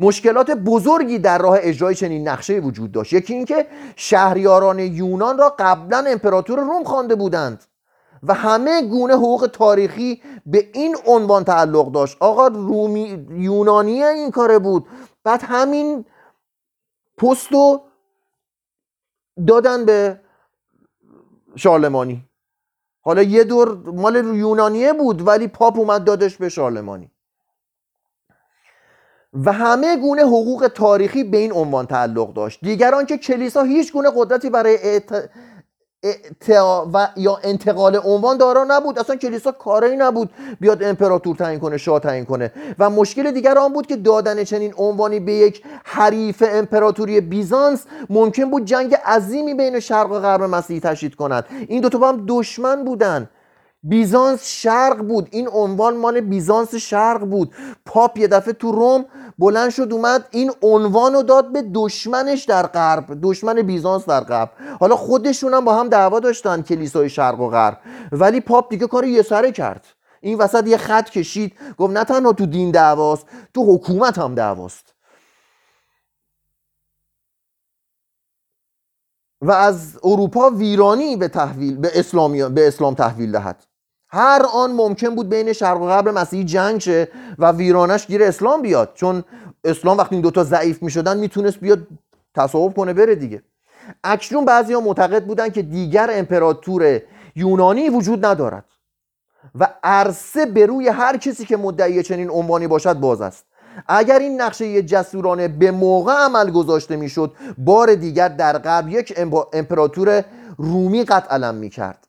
مشکلات 0.00 0.50
بزرگی 0.50 1.18
در 1.18 1.38
راه 1.38 1.58
اجرای 1.60 1.94
چنین 1.94 2.28
نقشه 2.28 2.58
وجود 2.58 2.92
داشت. 2.92 3.12
یکی 3.12 3.34
اینکه 3.34 3.66
شهریاران 3.96 4.78
یونان 4.78 5.38
را 5.38 5.54
قبلا 5.58 6.04
امپراتور 6.08 6.58
روم 6.58 6.84
خوانده 6.84 7.14
بودند 7.14 7.64
و 8.22 8.34
همه 8.34 8.82
گونه 8.82 9.14
حقوق 9.14 9.50
تاریخی 9.52 10.22
به 10.46 10.70
این 10.72 10.96
عنوان 11.06 11.44
تعلق 11.44 11.92
داشت. 11.92 12.16
آقا 12.20 12.46
رومی 12.46 13.26
یونانی 13.30 14.02
این 14.02 14.30
کاره 14.30 14.58
بود. 14.58 14.86
بعد 15.24 15.42
همین 15.42 16.04
پستو 17.18 17.80
دادن 19.46 19.84
به 19.84 20.20
شارلمانی. 21.56 22.24
حالا 23.00 23.22
یه 23.22 23.44
دور 23.44 23.74
مال 23.74 24.16
یونانیه 24.16 24.92
بود 24.92 25.26
ولی 25.26 25.48
پاپ 25.48 25.78
اومد 25.78 26.04
دادش 26.04 26.36
به 26.36 26.48
شارلمانی. 26.48 27.10
و 29.32 29.52
همه 29.52 29.96
گونه 29.96 30.22
حقوق 30.22 30.70
تاریخی 30.74 31.24
به 31.24 31.36
این 31.36 31.52
عنوان 31.52 31.86
تعلق 31.86 32.32
داشت. 32.32 32.58
دیگران 32.62 33.06
که 33.06 33.18
کلیسا 33.18 33.62
هیچ 33.62 33.92
گونه 33.92 34.10
قدرتی 34.16 34.50
برای 34.50 35.00
و 36.92 37.08
یا 37.16 37.38
انتقال 37.44 38.00
عنوان 38.04 38.36
دارا 38.36 38.64
نبود. 38.68 38.98
اصلا 38.98 39.16
کلیسا 39.16 39.52
کاری 39.52 39.96
نبود 39.96 40.30
بیاد 40.60 40.82
امپراتور 40.82 41.36
تعیین 41.36 41.60
کنه 41.60 41.76
شاه 41.76 42.00
تعیین 42.00 42.24
کنه. 42.24 42.52
و 42.78 42.90
مشکل 42.90 43.30
دیگر 43.30 43.58
آن 43.58 43.72
بود 43.72 43.86
که 43.86 43.96
دادن 43.96 44.44
چنین 44.44 44.74
عنوانی 44.76 45.20
به 45.20 45.32
یک 45.32 45.62
حریف 45.84 46.44
امپراتوری 46.46 47.20
بیزانس 47.20 47.84
ممکن 48.10 48.50
بود 48.50 48.64
جنگ 48.64 48.94
عظیمی 48.94 49.54
بین 49.54 49.80
شرق 49.80 50.10
و 50.10 50.18
غرب 50.18 50.42
مسیحی 50.42 50.80
تشدید 50.80 51.14
کند. 51.14 51.44
این 51.68 51.80
دو 51.80 51.98
با 51.98 52.08
هم 52.08 52.24
دشمن 52.28 52.84
بودن. 52.84 53.28
بیزانس 53.82 54.44
شرق 54.44 54.98
بود. 54.98 55.28
این 55.30 55.48
عنوان 55.52 55.96
مال 55.96 56.20
بیزانس 56.20 56.74
شرق 56.74 57.20
بود. 57.20 57.54
پاپ 57.86 58.18
یه 58.18 58.28
دفعه 58.28 58.52
تو 58.52 58.72
روم 58.72 59.04
بلند 59.40 59.70
شد 59.70 59.92
اومد 59.92 60.28
این 60.30 60.52
عنوان 60.62 61.12
رو 61.12 61.22
داد 61.22 61.52
به 61.52 61.62
دشمنش 61.74 62.44
در 62.44 62.66
غرب 62.66 63.18
دشمن 63.22 63.62
بیزانس 63.62 64.06
در 64.06 64.20
غرب. 64.20 64.50
حالا 64.80 64.96
خودشون 64.96 65.54
هم 65.54 65.64
با 65.64 65.74
هم 65.74 65.88
دعوا 65.88 66.20
داشتن 66.20 66.62
کلیسای 66.62 67.10
شرق 67.10 67.40
و 67.40 67.48
غرب. 67.48 67.80
ولی 68.12 68.40
پاپ 68.40 68.70
دیگه 68.70 68.86
کار 68.86 69.04
یه 69.04 69.22
سره 69.22 69.52
کرد. 69.52 69.84
این 70.20 70.38
وسط 70.38 70.66
یه 70.66 70.76
خط 70.76 71.10
کشید 71.10 71.54
گفت 71.78 71.92
نه 71.92 72.04
تنها 72.04 72.32
تو 72.32 72.46
دین 72.46 72.70
دعواست 72.70 73.26
تو 73.54 73.74
حکومت 73.74 74.18
هم 74.18 74.34
دعواست. 74.34 74.94
و 79.42 79.52
از 79.52 79.98
اروپا 80.04 80.50
ویرانی 80.50 81.16
به 81.16 81.28
تحویل 81.28 81.76
به 81.76 81.90
اسلامی 81.94 82.48
به 82.48 82.68
اسلام 82.68 82.94
تحویل 82.94 83.32
دهد. 83.32 83.69
هر 84.12 84.46
آن 84.54 84.72
ممکن 84.72 85.14
بود 85.14 85.28
بین 85.28 85.52
شرق 85.52 85.80
و 85.82 85.86
غرب 85.86 86.08
مسیحی 86.08 86.44
جنگ 86.44 86.80
شه 86.80 87.08
و 87.38 87.52
ویرانش 87.52 88.06
گیر 88.06 88.22
اسلام 88.22 88.62
بیاد. 88.62 88.92
چون 88.94 89.24
اسلام 89.64 89.98
وقتی 89.98 90.14
این 90.14 90.22
دوتا 90.22 90.44
ضعیف 90.44 90.82
می 90.82 90.90
شدن 90.90 91.18
می‌تونست 91.18 91.60
بیاد 91.60 91.86
تصاحب 92.34 92.76
کنه 92.76 92.92
بره 92.92 93.14
دیگه. 93.14 93.42
اکنون 94.04 94.44
بعضی 94.44 94.72
ها 94.72 94.80
معتقد 94.80 95.24
بودن 95.24 95.48
که 95.48 95.62
دیگر 95.62 96.10
امپراتور 96.12 97.00
یونانی 97.36 97.88
وجود 97.88 98.26
ندارد 98.26 98.64
و 99.54 99.68
عرصه 99.82 100.46
به 100.46 100.66
روی 100.66 100.88
هر 100.88 101.16
کسی 101.16 101.44
که 101.44 101.56
مدعی 101.56 102.02
چنین 102.02 102.30
عنوانی 102.30 102.66
باشد 102.66 102.94
باز 102.94 103.20
است. 103.20 103.44
اگر 103.88 104.18
این 104.18 104.40
نقشه 104.40 104.82
جسورانه 104.82 105.48
به 105.48 105.70
موقع 105.70 106.12
عمل 106.12 106.50
گذاشته 106.50 106.96
می‌شد 106.96 107.32
بار 107.58 107.94
دیگر 107.94 108.28
در 108.28 108.58
غرب 108.58 108.88
یک 108.88 109.14
امپراتور 109.52 110.24
رومی 110.56 111.04
قطع 111.04 111.34
علم 111.34 111.54
می 111.54 111.70
کرد 111.70 112.06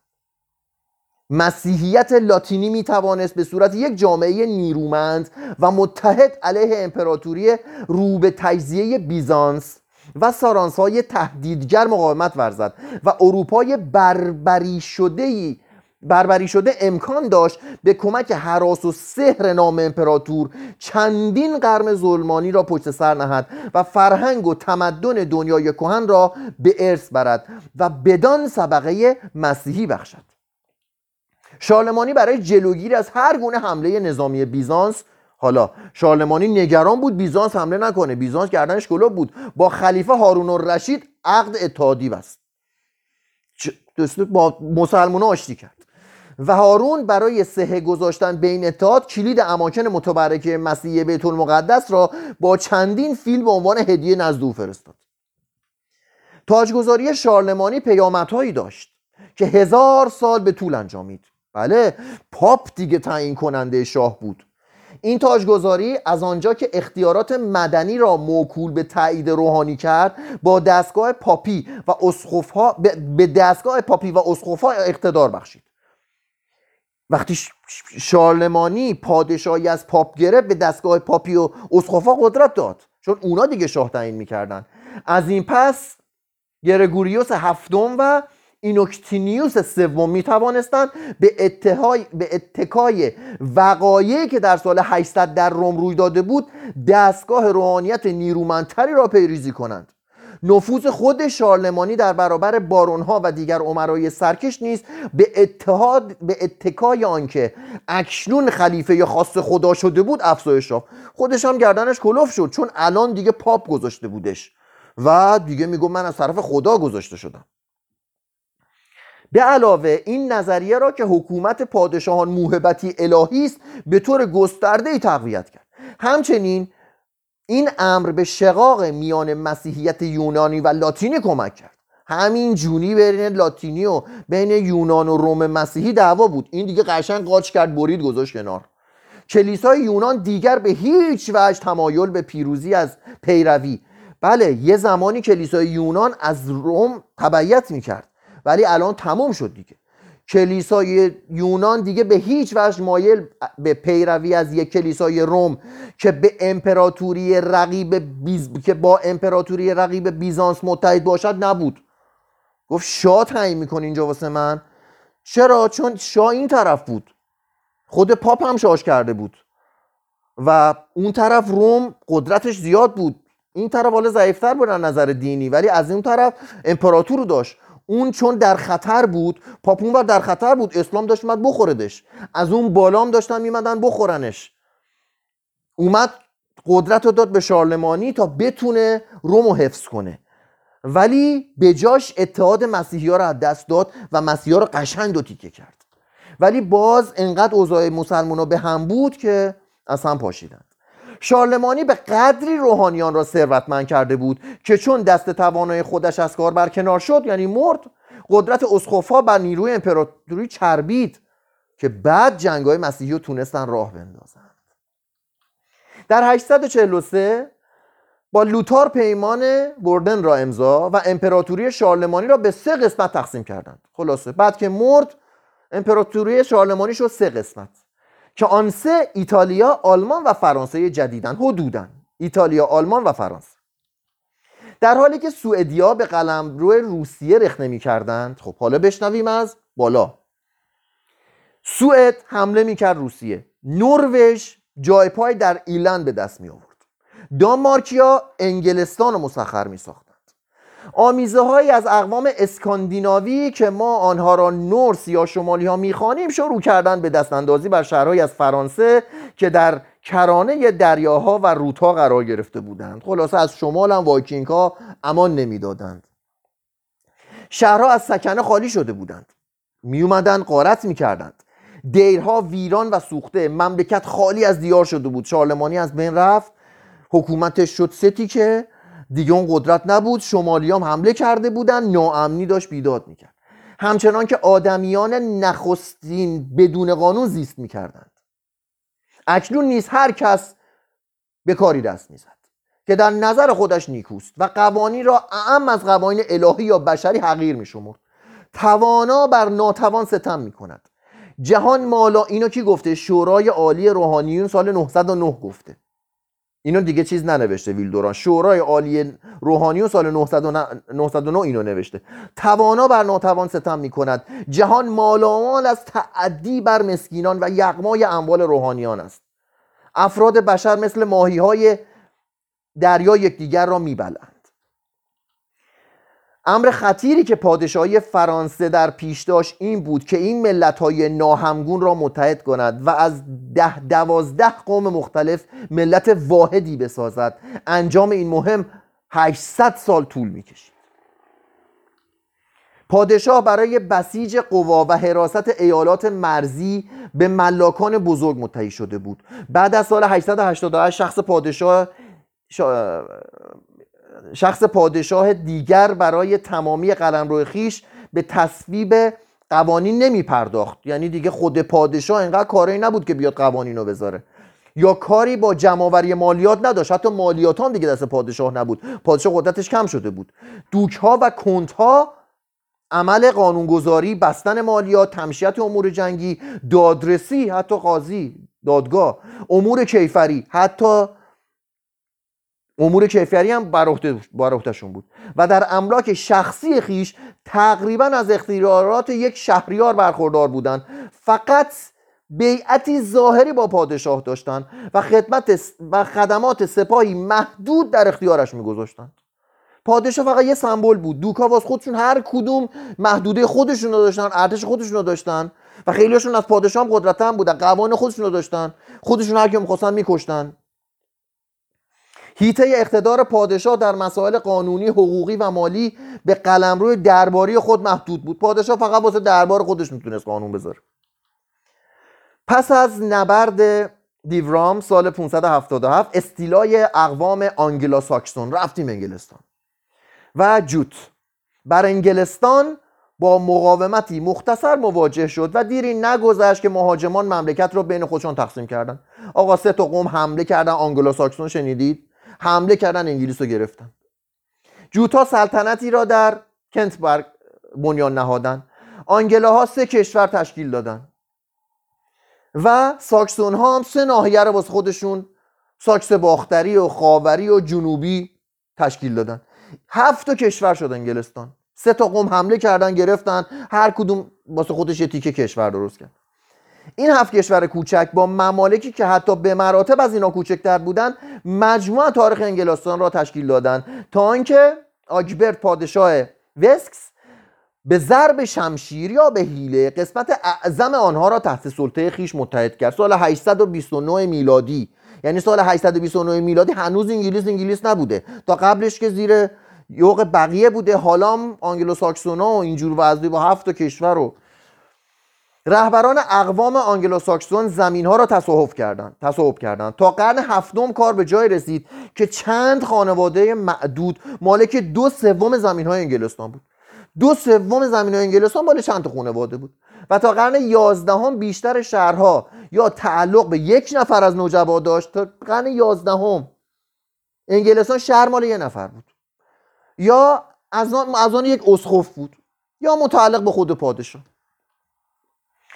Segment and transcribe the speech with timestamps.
[1.32, 7.56] مسیحیت لاتینی می توانست به صورت یک جامعه نیرومند و متحد علیه امپراتوری
[7.88, 9.78] رو به تجزیه بیزانس
[10.22, 15.56] و سارانسای تهدیدگر مقاومت ورزد و اروپای بربری شده
[16.04, 22.63] بربری شده امکان داشت به کمک حراس و سحر نام امپراتور چندین قرن ظلمانی را
[22.63, 28.50] پشت سر نهد و فرهنگ و تمدن دنیای کهن را به ارث برد و بدان
[28.50, 30.31] طبقه مسیحی بخشد.
[31.63, 35.04] شارلمانی برای جلوگیری از هر گونه حمله نظامی بیزانس
[35.38, 38.15] حالا شارلمانی نگران بود بیزانس حمله نکنه.
[38.15, 39.34] بیزانس گردنش گلوب بود.
[39.56, 42.39] با خلیفه هارون الرشید عقد اتحادی بست.
[44.30, 45.78] با مسلمان آشتی کرد.
[46.39, 52.58] و هارون برای سهه گذاشتن بین اتحاد کلید اماکن متبرکه مسیح بیت المقدس را با
[52.58, 54.95] چندین فیلم به عنوان هدیه نزد او فرستاد.
[56.47, 58.93] تاجگذاری شارلمانی پیامدهایی داشت
[59.36, 61.31] که هزار سال به طول انجامید.
[61.53, 61.97] بله
[62.31, 64.45] پاپ دیگه تعیین کننده شاه بود.
[65.01, 71.11] این تاجگذاری از آنجا که اختیارات مدنی را موکول به تایید روحانی کرد با دستگاه
[71.13, 72.73] پاپی و اسقفها
[73.17, 75.63] به دستگاه پاپی و اسقفها اقتدار بخشید.
[77.09, 77.37] وقتی
[77.97, 82.81] شارلمانی پادشاهی از پاپ گرفت به دستگاه پاپی و اسقفها قدرت داد.
[83.01, 84.65] چون اونا دیگه شاه تعیین می‌کردن.
[85.05, 85.95] از این پس
[86.65, 88.21] گرگوریوس هفتم و
[88.62, 93.12] اینوکتینیوس سوم می توانستند به, اتهای، به اتکای
[93.56, 96.47] وقایعی که در سال 800 در روم روی داده بود
[96.88, 99.91] دستگاه روحانیت نیرومندتری را پیریزی کنند.
[100.43, 107.06] نفوذ خود شارلمانی در برابر بارونها و دیگر عمرای سرکش نیست به اتحاد به اتکای
[107.06, 107.54] آنکه
[107.88, 110.86] اکنون خلیفه خاص خدا شده بود افزایش یافت.
[111.13, 114.52] خودش هم گردنش کلوف شد چون الان دیگه پاپ گذاشته بودش
[114.97, 117.45] و دیگه میگو من از طرف خدا گذاشته شدم.
[119.32, 125.00] به علاوه این نظریه را که حکومت پادشاهان موهبتی الهی است به طور گسترده ای
[125.00, 125.65] تقویت کرد.
[126.00, 126.67] همچنین
[127.46, 131.78] این امر به شقاق میان مسیحیت یونانی و لاتینی کمک کرد.
[132.08, 136.48] همین جونی بین لاتینی و بین یونان و روم مسیحی دعوا بود.
[136.52, 138.65] این دیگه قشنگ قاچ کرد برید گذاشت کنار.
[139.30, 143.80] کلیسای یونان دیگر به هیچ وجه تمایل به پیروزی از پیروی.
[144.22, 148.08] بله یه زمانی کلیسای یونان از روم تبعیت می‌کرد.
[148.45, 149.75] ولی الان تموم شد دیگه.
[150.30, 153.25] کلیسای یونان دیگه به هیچ وجه مایل
[153.58, 155.58] به پیروی از یک کلیسای روم
[155.97, 158.49] که به امپراتوری رقیب بیز...
[158.65, 161.84] که با امپراتوری رقیب بیزانس متحد باشد نبود.
[162.67, 164.62] گفت شاه تعیین می‌کنه اینجا واسه من.
[165.23, 167.15] چرا؟ چون شاه این طرف بود.
[167.88, 169.38] خود پاپ هم شاش کرده بود.
[170.38, 173.15] و اون طرف روم قدرتش زیاد بود.
[173.54, 176.34] این طرف حالا ضعیفتر بود نظر دینی ولی از اون طرف
[176.65, 177.58] امپراتور رو داشت.
[177.91, 182.04] اون چون در خطر بود پاپون بر در خطر بود اسلام داشت اومد بخوردش.
[182.34, 184.51] از اون بالام داشتن میمدن بخورنش.
[185.75, 186.10] اومد
[186.65, 190.19] قدرت رو داد به شارلمانی تا بتونه رومو حفظ کنه.
[190.84, 195.13] ولی به جاش اتحاد مسیحی ها رو از دست داد و مسیحی ها رو قشنگ
[195.13, 195.86] دو تیکه کرد.
[196.39, 199.56] ولی باز انقدر اوضاع مسلمان ها به هم بود که
[199.88, 200.62] از هم پاشیدن.
[201.23, 206.53] شارلمانی به قدری روحانیان را ثروتمند کرده بود که چون دست توانای خودش از کار
[206.53, 207.79] برکنار شد یعنی مرد
[208.29, 211.19] قدرت اسخفا بر نیروی امپراتوری چربید
[211.77, 214.41] که بعد جنگ های مسیحی رو تونستن راه بندازن
[216.07, 217.51] در 843
[218.31, 223.79] با لوتار پیمان بردن را امضا و امپراتوری شارلمانی را به سه قسمت تقسیم کردند.
[223.93, 225.15] خلاصه بعد که مرد
[225.71, 227.69] امپراتوری شارلمانی شد سه قسمت
[228.41, 233.58] که آن سه ایتالیا آلمان و فرانسه جدیدن حدودن ایتالیا آلمان و فرانسه.
[234.80, 240.17] در حالی که سوئدیا به قلمرو روسیه رخ نمی کردند خب حالا بشنویم از بالا.
[241.63, 243.45] سوئد حمله می کرد روسیه.
[243.63, 246.86] نروژ جای پای در ایرلند به دست می آورد
[247.39, 250.11] دانمارکیا انگلستان رو مسخر می ساختند
[250.94, 256.62] آمیزه هایی از اقوام اسکاندیناوی که ما آنها را نورس یا شمالی ها می‌خوانیم شروع
[256.62, 259.04] کردن به دست اندازی بر شهرهایی از فرانسه
[259.36, 263.04] که در کرانه دریاها و رودها قرار گرفته بودند.
[263.04, 266.08] خلاصه از شمال هم وایکینگ ها امان نمی‌دادند.
[267.50, 269.34] شهرها از سکنه خالی شده بودند.
[269.84, 271.44] میومدن قارت می‌کردند.
[271.91, 273.48] دیرها ویران و سوخته.
[273.50, 275.26] مملکت خالی از دیار شده بود.
[275.26, 276.52] شارلمانی از بین رفت.
[277.10, 278.67] حکومتش شد ستی که
[279.13, 280.19] دیگه اون قدرت نبود.
[280.19, 281.84] شمالیام حمله کرده بودن.
[281.84, 283.36] ناامنی داشت بیداد می‌کرد.
[283.80, 288.12] همچنان که آدمیان نخستین بدون قانون زیست می‌کردند.
[289.28, 290.56] اکنون نیز هر کس
[291.45, 292.38] به کاری دست می‌زد
[292.88, 297.56] که در نظر خودش نیکوست و قوانین را اعم از قوانین الهی یا بشری حقیر
[297.56, 298.00] میشمرد.
[298.54, 300.89] توانا بر ناتوان ستم می‌کند.
[301.41, 305.78] جهان مالا اینو کی گفته؟ شورای عالی روحانیون سال 909 گفته.
[306.63, 308.13] اینو دیگه چیز ننوشته ویلدوران.
[308.13, 312.02] شورای عالی روحانیون سال 909 اینو نوشته.
[312.36, 318.41] توانا بر ناتوان ستم می کند جهان مالامال از تعدی بر مسکینان و یغمای اموال
[318.41, 319.21] روحانیان است.
[319.95, 321.78] افراد بشر مثل ماهی های
[322.80, 324.31] دریا یکدیگر را میبلند.
[326.45, 331.82] امر خطیری که پادشاهی فرانسه در پیش داشت این بود که این ملت های ناهمگون
[331.82, 333.23] را متحد کند و از
[333.56, 337.38] ده دوازده قوم مختلف ملت واحدی بسازد.
[337.67, 338.65] انجام این مهم
[339.12, 340.71] 800 سال طول می‌کشید.
[342.89, 349.23] پادشاه برای بسیج قوا و حراست ایالات مرزی به ملاکان بزرگ متحی شده بود.
[349.49, 351.88] بعد از سال 888 شخص پادشاه
[354.34, 358.93] شخص پادشاه دیگر برای تمامی قلمرو خیش به تصویب
[359.49, 364.23] قوانین نمی پرداخت یعنی دیگه خود پادشاه اینقدر کاری نبود که بیاد قوانین رو بذاره.
[364.75, 366.91] یا کاری با جمعآوری مالیات نداشت.
[366.91, 368.81] حتی مالیات هم دیگه دست پادشاه نبود.
[369.03, 370.31] پادشاه قدرتش کم شده بود.
[370.71, 372.13] دوک ها و کنت ها
[372.91, 379.17] عمل قانونگذاری بستن مالیات تمشیت امور جنگی دادرسی حتی قاضی دادگاه
[379.49, 381.05] امور کیفری حتی
[382.77, 385.05] امور کیفری هم بر عهدهشون بود.
[385.36, 391.73] و در املاک شخصی خیش تقریبا از اختیارات یک شهریار برخوردار بودند فقط
[392.29, 399.13] بیعتی ظاهری با پادشاه داشتند و خدمت و خدمات سپاهی محدود در اختیارش میگذاشتند
[399.86, 401.19] پادشاه فقط یه سمبل بود.
[401.19, 405.51] دوکا واس خودشون هر کدوم محدوده خودشون رو داشتن ارتش خودشون رو داشتن
[405.88, 408.73] و خیلیشون از پادشاه هم قدرت هم بودن قوانین خودشون رو داشتن.
[409.01, 410.53] خودشون هر کی می‌خواستن میکشتن.
[412.41, 418.39] هیته اقتدار پادشاه در مسائل قانونی حقوقی و مالی به قلمرو درباری خود محدود بود.
[418.39, 420.77] پادشاه فقط واسه دربار خودش می‌تونست قانون بذاره.
[422.47, 423.91] پس از نبرد
[424.27, 429.39] دیورام سال 577 استیلای اقوام آنگلا ساکسون رفتیم انگلستان
[430.36, 430.93] و جوت
[431.65, 432.77] بر انگلستان
[433.19, 438.67] با مقاومتی مختصر مواجه شد و دیری نگذشت که مهاجمان مملکت را بین خودشان تقسیم
[438.67, 438.99] کردند.
[439.34, 442.11] آقا سه تا قوم حمله کردن آنگلو ساکسون شنیدید؟
[442.41, 443.89] حمله کردن انگلیس رو گرفتن.
[444.91, 446.41] جوتا سلطنتی را در
[446.73, 447.25] کنتبرگ
[447.75, 448.63] بنیان نهادن.
[449.06, 451.08] آنگلاها سه کشور تشکیل دادن.
[452.56, 455.25] و ساکسون ها هم سه ناحیه رو واسه خودشون
[455.80, 458.32] ساکس باختری و خاوری و جنوبی
[458.77, 459.41] تشکیل دادن.
[459.89, 461.54] هفت تا کشور شد انگلستان.
[461.75, 463.45] سه تا قوم حمله کردن گرفتن.
[463.71, 466.12] هر کدوم واسه خودش یه تیکه کشور درست کرد.
[466.96, 471.13] این هفت کشور کوچک با ممالکی که حتی به مراتب از اینا کوچکتر بودن
[471.46, 474.06] مجموع تاریخ انگلستان را تشکیل دادن.
[474.12, 474.74] تا آنکه
[475.08, 476.24] آگبرت پادشاه
[476.62, 477.12] وسکس
[477.86, 482.94] به ضرب شمشیر یا به حیله قسمت اعظم آنها را تحت سلطه خیش متحد کرد.
[482.94, 484.89] سال 829 میلادی.
[485.24, 488.24] یعنی سال 829 میلادی هنوز انگلیس انگلیس نبوده.
[488.48, 489.48] تا قبلش که زیر
[489.89, 490.98] یوغ بقیه بوده.
[490.98, 494.36] حالا آنگلو ساکسونا و اینجور وضعی با هفت کشور رو
[495.65, 499.95] رهبران اقوام آنگلو ساکسون زمین ها را تصاحب کردند تصاحب کردند.
[499.95, 505.88] تا قرن هفتم کار به جای رسید که چند خانواده معدود مالک دو سوم زمین
[505.88, 506.62] های انگلستان بود.
[507.19, 509.74] دو سوم زمین های انگلستان مال چند خانواده بود؟
[510.10, 515.12] و تا قرن یازدهم بیشتر شهرها یا تعلق به یک نفر از نجبا داشت.
[515.12, 516.47] تا قرن یازدهم
[517.47, 519.04] انگلستان شهر مال یه نفر بود.
[519.97, 522.36] یا از آن, از آن یک اسخف بود.
[522.82, 524.31] یا متعلق به خود پادشاه.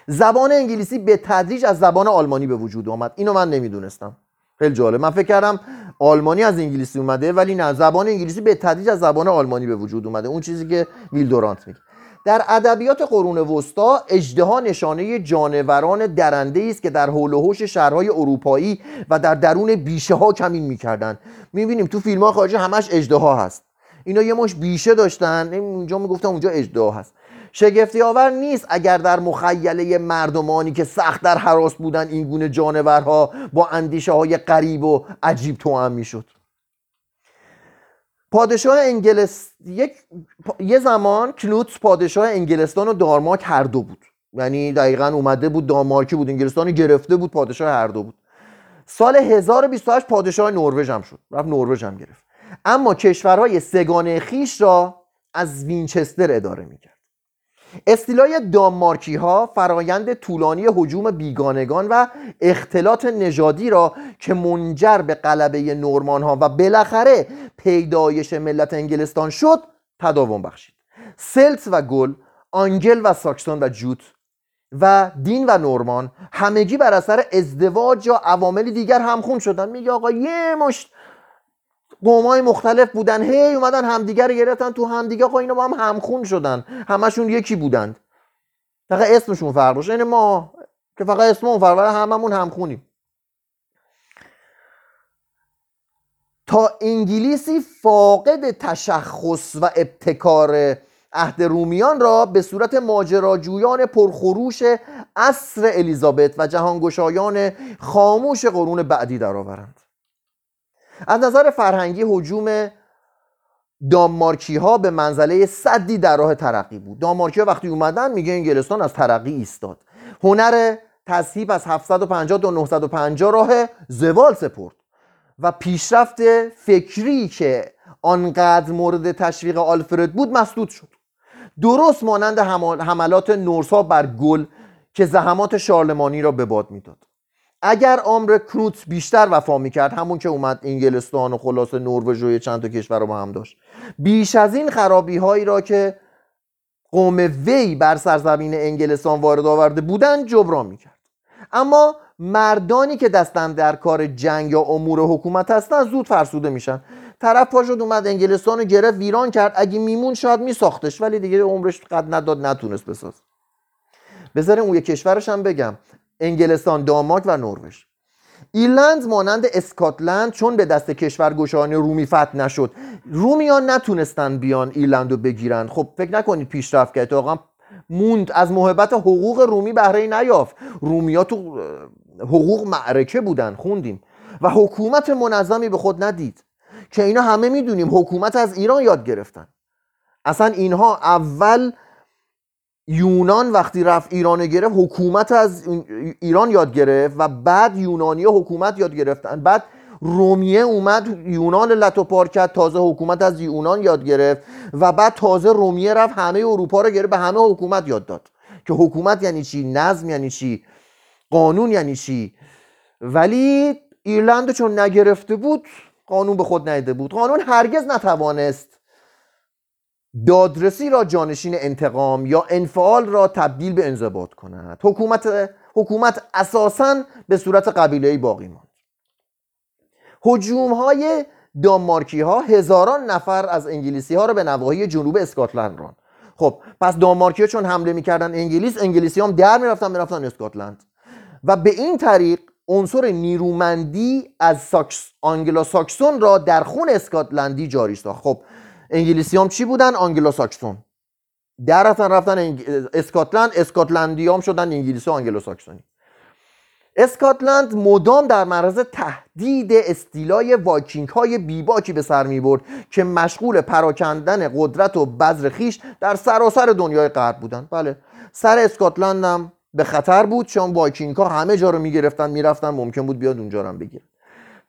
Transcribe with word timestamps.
زبان 0.08 0.52
انگلیسی 0.52 1.00
به 1.00 1.18
تدریج 1.18 1.66
از 1.66 1.80
زبان 1.80 2.08
آلمانی 2.08 2.48
به 2.48 2.56
وجود 2.56 2.90
آمد. 2.90 3.12
اینو 3.16 3.34
من 3.34 3.50
نمی‌دونستم. 3.50 4.18
خیلی 4.60 4.74
جالب. 4.76 5.02
من 5.02 5.10
فکر 5.10 5.28
کردم 5.28 5.60
آلمانی 6.00 6.44
از 6.44 6.60
انگلیسی 6.60 7.00
اومده 7.00 7.34
ولی 7.34 7.56
نه 7.56 7.74
زبان 7.74 8.08
انگلیسی 8.08 8.42
به 8.42 8.56
تدریج 8.56 8.90
از 8.90 9.00
زبان 9.00 9.28
آلمانی 9.28 9.68
به 9.68 9.76
وجود 9.76 10.08
اومده. 10.08 10.28
اون 10.28 10.42
چیزی 10.42 10.68
که 10.68 10.88
ویل 11.14 11.28
دورانت 11.28 11.68
میگه. 11.68 11.80
در 12.26 12.42
ادبیات 12.50 13.02
قرون 13.02 13.38
وسطا 13.38 14.02
اجدها 14.10 14.60
نشانه 14.60 15.20
جانوران 15.20 16.08
درنده 16.08 16.68
است 16.70 16.82
که 16.82 16.90
در 16.90 17.10
حول 17.10 17.34
و 17.34 17.42
حوش 17.42 17.62
شهرهای 17.62 18.10
اروپایی 18.10 18.82
و 19.10 19.20
در 19.20 19.36
درون 19.36 19.76
بیشه 19.76 20.16
ها 20.16 20.34
کمین 20.34 20.64
می‌کردن 20.64 21.20
می‌بینیم 21.54 21.86
تو 21.86 22.00
فیلم 22.00 22.24
ها 22.24 22.32
خارجی 22.32 22.56
همش 22.56 22.90
اجدها 22.92 23.36
هست. 23.36 23.64
اینا 24.04 24.22
یه 24.22 24.34
مش 24.34 24.56
بیشه 24.56 24.96
داشتن. 24.96 25.54
اونجا 25.54 25.98
می‌گفتم 25.98 26.30
اونجا 26.30 26.50
اجدها 26.50 26.92
هست. 26.92 27.14
شگفتی 27.58 28.02
آور 28.02 28.30
نیست 28.30 28.66
اگر 28.70 28.98
در 28.98 29.20
مخیله 29.20 29.98
مردمانی 29.98 30.72
که 30.72 30.84
سخت 30.84 31.22
در 31.22 31.38
حراس 31.38 31.74
بودن 31.74 32.08
این 32.08 32.28
گونه 32.28 32.50
جانورها 32.50 33.34
با 33.54 33.68
اندیشه 33.68 34.12
های 34.12 34.38
قریب 34.38 34.84
و 34.84 35.06
عجیب 35.24 35.58
توام 35.58 35.92
می‌شد. 35.92 36.26
پادشاه 38.32 38.80
انگلس 38.80 39.50
یک 39.66 39.94
یه 40.60 40.80
زمان 40.80 41.32
کلوت 41.32 41.80
پادشاه 41.80 42.28
انگلستان 42.28 42.88
و 42.88 42.94
دارماک 42.94 43.42
هر 43.44 43.64
دو 43.64 43.82
بود. 43.82 44.06
یعنی 44.34 44.74
دقیقا 44.74 45.08
اومده 45.08 45.50
بود 45.50 45.68
دانمارکی 45.68 46.16
بود 46.16 46.30
انگلستان 46.30 46.72
گرفته 46.72 47.16
بود 47.16 47.32
پادشاه 47.32 47.70
هر 47.70 47.88
دو 47.88 48.04
بود. 48.04 48.16
سال 48.86 49.16
1028 49.16 50.08
پادشاه 50.08 50.52
نروژ 50.52 50.90
هم 50.90 51.02
شد. 51.02 51.20
رفت 51.32 51.48
نروژ 51.48 51.84
هم 51.84 51.98
گرفت. 51.98 52.24
اما 52.66 52.94
کشورهای 52.94 53.60
سگانه 53.60 54.20
خیش 54.20 54.62
را 54.62 55.02
از 55.34 55.66
وینچستر 55.66 56.32
اداره 56.32 56.66
می‌کرد. 56.66 56.95
استیلای 57.88 58.50
دانمارکی 58.54 59.16
ها 59.16 59.52
فرایند 59.56 60.14
طولانی 60.14 60.68
حجوم 60.76 61.12
بیگانگان 61.12 61.88
و 61.88 62.08
اختلاط 62.42 63.06
نژادی 63.06 63.70
را 63.70 63.94
که 64.20 64.34
منجر 64.34 64.98
به 64.98 65.16
قلبه 65.16 65.76
نورمان 65.76 66.24
ها 66.24 66.38
و 66.42 66.50
بالاخره 66.50 67.28
پیدایش 67.58 68.34
ملت 68.34 68.74
انگلستان 68.74 69.30
شد 69.30 69.64
تداوم 70.00 70.42
بخشید. 70.42 70.76
سلت 71.18 71.64
و 71.72 71.82
گل 71.82 72.14
آنگل 72.52 73.02
و 73.04 73.14
ساکسون 73.14 73.64
و 73.64 73.70
جوت 73.70 74.00
و 74.82 75.12
دین 75.24 75.46
و 75.50 75.58
نورمان 75.58 76.12
همگی 76.32 76.78
بر 76.78 76.94
اثر 76.94 77.26
ازدواج 77.34 78.08
یا 78.08 78.16
عوامل 78.16 78.72
دیگر 78.72 79.00
همخون 79.00 79.40
شدن 79.40 79.70
میگه 79.70 79.92
آقا 79.92 80.12
یه 80.12 80.56
مشت 80.56 80.92
قومای 82.04 82.42
مختلف 82.42 82.92
بودن. 82.92 83.22
هی 83.22 83.54
اومدن 83.54 83.86
همدیگر 83.86 84.28
رو 84.28 84.34
گرفتن. 84.34 84.72
تو 84.72 84.86
همدیگه 84.86 85.26
آقا 85.26 85.40
اینا 85.40 85.54
با 85.54 85.64
هم 85.64 85.74
همخون 85.74 86.24
شدن. 86.24 86.66
همشون 86.88 87.30
یکی 87.30 87.56
بودند 87.56 88.00
فقط 88.90 89.10
اسمشون 89.10 89.54
فرق 89.54 89.76
باشه. 89.76 89.92
یعنی 89.92 90.04
ما 90.04 90.54
که 90.98 91.06
فقط 91.06 91.20
اسممون 91.20 91.60
فرق 91.60 91.80
هممون 91.80 92.34
همخونیم. 92.34 92.90
تا 96.48 96.78
انگلیسی 96.82 97.60
فاقد 97.82 98.52
تشخص 98.52 99.56
و 99.62 99.70
ابتکار 99.76 100.78
عهد 101.14 101.44
رومیان 101.44 102.00
را 102.00 102.26
به 102.26 102.42
صورت 102.42 102.74
ماجراجویان 102.74 103.86
پرخروش 103.86 104.64
عصر 105.16 105.72
الیزابت 105.74 106.40
و 106.40 106.48
جهانگشایان 106.48 107.52
خاموش 107.80 108.46
قرون 108.46 108.84
بعدی 108.84 109.18
درآورند. 109.18 109.85
از 111.08 111.22
نظر 111.22 111.50
فرهنگی 111.50 112.06
حجوم 112.08 112.72
دانمارکی 113.92 114.58
ها 114.58 114.78
به 114.78 114.90
منزله 114.90 115.46
صدی 115.46 115.98
در 115.98 116.18
راه 116.18 116.36
ترقی 116.36 116.80
بود. 116.80 117.00
دانمارکی 117.00 117.40
ها 117.40 117.46
وقتی 117.46 117.68
اومدن 117.68 118.12
میگه 118.12 118.34
انگلستان 118.34 118.82
از 118.82 118.94
ترقی 118.94 119.34
ایستاد. 119.34 119.78
هنر 120.24 120.76
تصحیب 121.08 121.52
از 121.52 121.66
750 121.66 122.40
تا 122.40 122.50
950 122.50 123.32
راه 123.32 123.50
زوال 123.88 124.34
سپرد 124.34 124.76
و 125.40 125.52
پیشرفت 125.52 126.22
فکری 126.50 127.28
که 127.28 127.74
آنقدر 128.02 128.72
مورد 128.72 129.12
تشویق 129.12 129.58
آلفرد 129.58 130.14
بود 130.14 130.30
مسدود 130.30 130.70
شد. 130.70 130.88
درست 131.62 132.04
مانند 132.04 132.40
حملات 132.82 133.30
نورس 133.30 133.70
ها 133.70 133.84
بر 133.84 134.08
گل 134.08 134.46
که 134.94 135.06
زحمات 135.06 135.58
شارلمانی 135.58 136.22
را 136.22 136.32
به 136.32 136.46
باد 136.46 136.72
می‌داد. 136.72 136.98
اگر 137.68 138.00
عمر 138.00 138.38
کروت 138.38 138.84
بیشتر 138.88 139.28
وفا 139.32 139.58
می‌کرد 139.58 139.94
همون 139.94 140.18
که 140.18 140.30
اومد 140.30 140.60
انگلستان 140.64 141.34
و 141.34 141.38
خلاص 141.38 141.74
نروژ 141.74 142.24
و 142.24 142.40
چند 142.40 142.62
تا 142.62 142.68
کشور 142.68 143.00
رو 143.00 143.08
با 143.08 143.18
هم 143.18 143.32
داشت. 143.32 143.58
بیش 144.00 144.36
از 144.36 144.56
این 144.56 144.70
خرابی 144.70 145.18
هایی 145.18 145.46
را 145.46 145.62
که 145.62 146.00
قوم 146.92 147.18
وی 147.46 147.76
بر 147.76 147.96
سرزمین 147.96 148.54
انگلستان 148.54 149.22
وارد 149.22 149.46
آورده 149.46 149.82
بودن 149.82 150.26
جبران 150.26 150.66
می‌کرد. 150.66 151.00
اما 151.52 151.96
مردانی 152.20 152.98
که 152.98 153.10
دستن 153.10 153.54
در 153.54 153.76
کار 153.76 154.08
جنگ 154.08 154.52
یا 154.52 154.62
امور 154.62 155.00
حکومت 155.00 155.52
هستن 155.52 155.84
زود 155.84 156.08
فرسوده 156.08 156.50
میشن. 156.50 156.82
طرف 157.22 157.50
پا 157.50 157.64
شد 157.64 157.82
اومد 157.82 158.08
انگلستان 158.08 158.60
رو 158.60 158.66
گرفت 158.66 158.98
ویران 158.98 159.32
کرد. 159.32 159.54
اگه 159.56 159.80
میمون 159.80 160.14
شاید 160.14 160.40
میساختش 160.40 161.02
ولی 161.02 161.20
دیگه 161.20 161.44
عمرش 161.44 161.82
قد 161.82 162.14
نداد 162.14 162.46
نتونست 162.46 162.86
بساز 162.86 163.14
بذاریم 164.36 164.64
اون 164.64 164.76
یه 164.76 164.82
کشورش 164.82 165.30
هم 165.30 165.44
بگم. 165.44 165.76
انگلستان 166.20 166.84
دانمارک 166.84 167.24
و 167.26 167.38
نروژ. 167.38 167.78
ایرلند 168.52 169.08
مانند 169.08 169.46
اسکاتلند 169.54 170.32
چون 170.32 170.56
به 170.56 170.66
دست 170.66 170.92
کشورگشایان 170.92 171.74
رومی 171.74 172.06
فتح 172.06 172.36
نشد. 172.36 172.72
رومیان 173.12 173.70
نتونستن 173.70 174.38
بیان 174.38 174.72
ایرلند 174.76 175.12
رو 175.12 175.18
بگیرن. 175.18 175.68
خب 175.68 175.90
فکر 175.98 176.12
نکنید 176.12 176.50
پیشرفت 176.50 176.94
کرد. 176.94 177.14
واقعا 177.14 177.38
موند 177.90 178.32
از 178.32 178.52
محبت 178.52 178.94
حقوق 178.94 179.40
رومی 179.40 179.74
بهره 179.74 180.08
نیافت. 180.08 180.56
رومیا 180.82 181.24
تو 181.24 181.60
حقوق 182.20 182.68
معرکه 182.68 183.22
بودن 183.22 183.56
خوندیم. 183.56 184.02
و 184.42 184.50
حکومت 184.50 185.10
منظمی 185.10 185.70
به 185.70 185.78
خود 185.78 186.04
ندید. 186.04 186.44
که 186.92 187.04
اینا 187.04 187.22
همه 187.22 187.50
می‌دونیم 187.50 187.98
حکومت 187.98 188.36
از 188.36 188.58
ایران 188.58 188.84
یاد 188.84 189.06
گرفتن. 189.06 189.48
اصلا 190.26 190.48
اینها 190.48 190.98
اول 190.98 191.72
یونان 192.88 193.52
وقتی 193.52 193.84
رفت 193.84 194.14
ایران 194.14 194.46
گرفت 194.46 194.76
حکومت 194.78 195.32
از 195.32 195.68
ایران 196.20 196.52
یاد 196.52 196.74
گرفت 196.74 197.16
و 197.20 197.28
بعد 197.28 197.78
یونانی 197.78 198.24
حکومت 198.24 198.80
یاد 198.80 198.96
گرفتن. 198.96 199.42
بعد 199.44 199.64
رومیه 200.02 200.60
اومد 200.60 201.28
یونان 201.28 201.72
لتوپار 201.72 202.28
کرد 202.28 202.52
تازه 202.52 202.80
حکومت 202.80 203.22
از 203.22 203.42
یونان 203.42 203.84
یاد 203.84 204.04
گرفت 204.04 204.42
و 204.74 204.92
بعد 204.92 205.14
تازه 205.14 205.54
رومیه 205.54 205.94
رفت 205.94 206.14
همه 206.18 206.40
اروپا 206.40 206.82
رو 206.82 206.90
گرفت 206.90 207.10
به 207.10 207.18
همه 207.18 207.40
حکومت 207.40 207.88
یاد 207.88 208.06
داد. 208.06 208.30
که 208.68 208.74
حکومت 208.74 209.24
یعنی 209.24 209.44
چی؟ 209.44 209.64
نظم 209.64 210.10
یعنی 210.10 210.30
چی؟ 210.30 210.64
قانون 211.32 211.72
یعنی 211.72 211.96
چی؟ 211.96 212.34
ولی 213.02 213.76
ایرلند 214.04 214.52
چون 214.52 214.80
نگرفته 214.80 215.36
بود 215.36 215.68
قانون 216.06 216.38
به 216.38 216.44
خود 216.44 216.70
نیده 216.70 216.94
بود. 216.94 217.12
قانون 217.12 217.40
هرگز 217.42 217.84
نتوانست 217.84 218.75
دادرسی 220.28 220.90
را 220.90 221.04
جانشین 221.04 221.56
انتقام 221.60 222.26
یا 222.26 222.46
انفعال 222.50 223.06
را 223.06 223.28
تبدیل 223.28 223.74
به 223.74 223.88
انضباط 223.88 224.34
کند. 224.34 224.80
حکومت 224.84 225.50
حکومت 225.74 226.24
اساسا 226.34 227.04
به 227.28 227.38
صورت 227.38 227.68
قبیله 227.68 228.18
باقی 228.18 228.48
ماند. 228.48 228.68
هجوم 230.26 230.74
های 230.74 231.26
دانمارکی 231.64 232.22
ها 232.22 232.40
هزاران 232.40 233.04
نفر 233.04 233.46
از 233.50 233.68
انگلیسی 233.68 234.16
ها 234.16 234.26
را 234.26 234.34
به 234.34 234.44
نواحی 234.44 234.88
جنوب 234.88 235.18
اسکاتلند 235.18 235.80
ران 235.80 235.96
خب 236.36 236.60
پس 236.82 236.98
دانمارکی 236.98 237.42
ها 237.42 237.48
چون 237.48 237.66
حمله 237.66 237.94
می‌کردن 237.94 238.34
انگلیس 238.34 238.82
انگلیسی 238.82 239.22
هم 239.22 239.32
در 239.32 239.58
می‌رفتن 239.58 239.92
می‌رفتن 239.92 240.26
اسکاتلند. 240.26 240.84
و 241.44 241.56
به 241.56 241.70
این 241.70 241.98
طریق 241.98 242.40
عنصر 242.68 243.06
نیرومندی 243.06 244.30
از 244.40 244.62
ساکس 244.62 245.12
آنگلو 245.22 245.64
ساکسون 245.64 246.22
را 246.22 246.38
در 246.38 246.64
خون 246.64 246.90
اسکاتلندی 246.90 247.68
جاری 247.68 247.96
ساخت. 247.96 248.24
خب 248.24 248.42
انگلیسی 248.96 249.38
هم 249.38 249.50
چی 249.50 249.66
بودن؟ 249.66 249.96
آنگلو 249.96 250.32
ساکسون 250.32 250.78
در 251.66 251.84
رفتن 251.84 252.12
رفتن 252.12 252.60
اسکاتلند 252.94 253.52
اسکاتلندی 253.56 254.28
هم 254.28 254.40
شدن 254.40 254.72
انگلیسی 254.72 255.10
و 255.10 255.14
آنگلو 255.14 255.40
ساکسونی 255.40 255.80
اسکاتلند 256.96 257.76
مدام 257.76 258.28
در 258.28 258.44
معرض 258.44 258.80
تهدید 258.80 259.74
استیلای 259.74 260.56
وایکینگ 260.56 261.10
های 261.10 261.38
بیباکی 261.38 261.94
به 261.94 262.02
سر 262.02 262.28
می 262.28 262.40
برد 262.40 262.62
که 262.92 263.04
مشغول 263.04 263.62
پراکندن 263.62 264.52
قدرت 264.56 264.98
و 264.98 265.06
بذر 265.06 265.50
خویش 265.50 265.80
در 266.00 266.16
سراسر 266.16 266.66
دنیای 266.66 267.10
غرب 267.10 267.40
بودن. 267.40 267.68
بله 267.72 267.98
سر 268.32 268.58
اسکاتلند 268.58 269.24
هم 269.26 269.52
به 269.74 269.84
خطر 269.84 270.26
بود 270.26 270.46
چون 270.46 270.74
وایکینگ 270.74 271.16
ها 271.16 271.30
همه 271.30 271.58
جا 271.58 271.70
رو 271.70 271.80
می‌گرفتن 271.80 272.30
می‌رفتن 272.30 272.70
ممکن 272.70 273.06
بود 273.06 273.20
بیاد 273.20 273.40
اونجا 273.40 273.62
رو 273.62 273.78
بگیرن. 273.78 274.06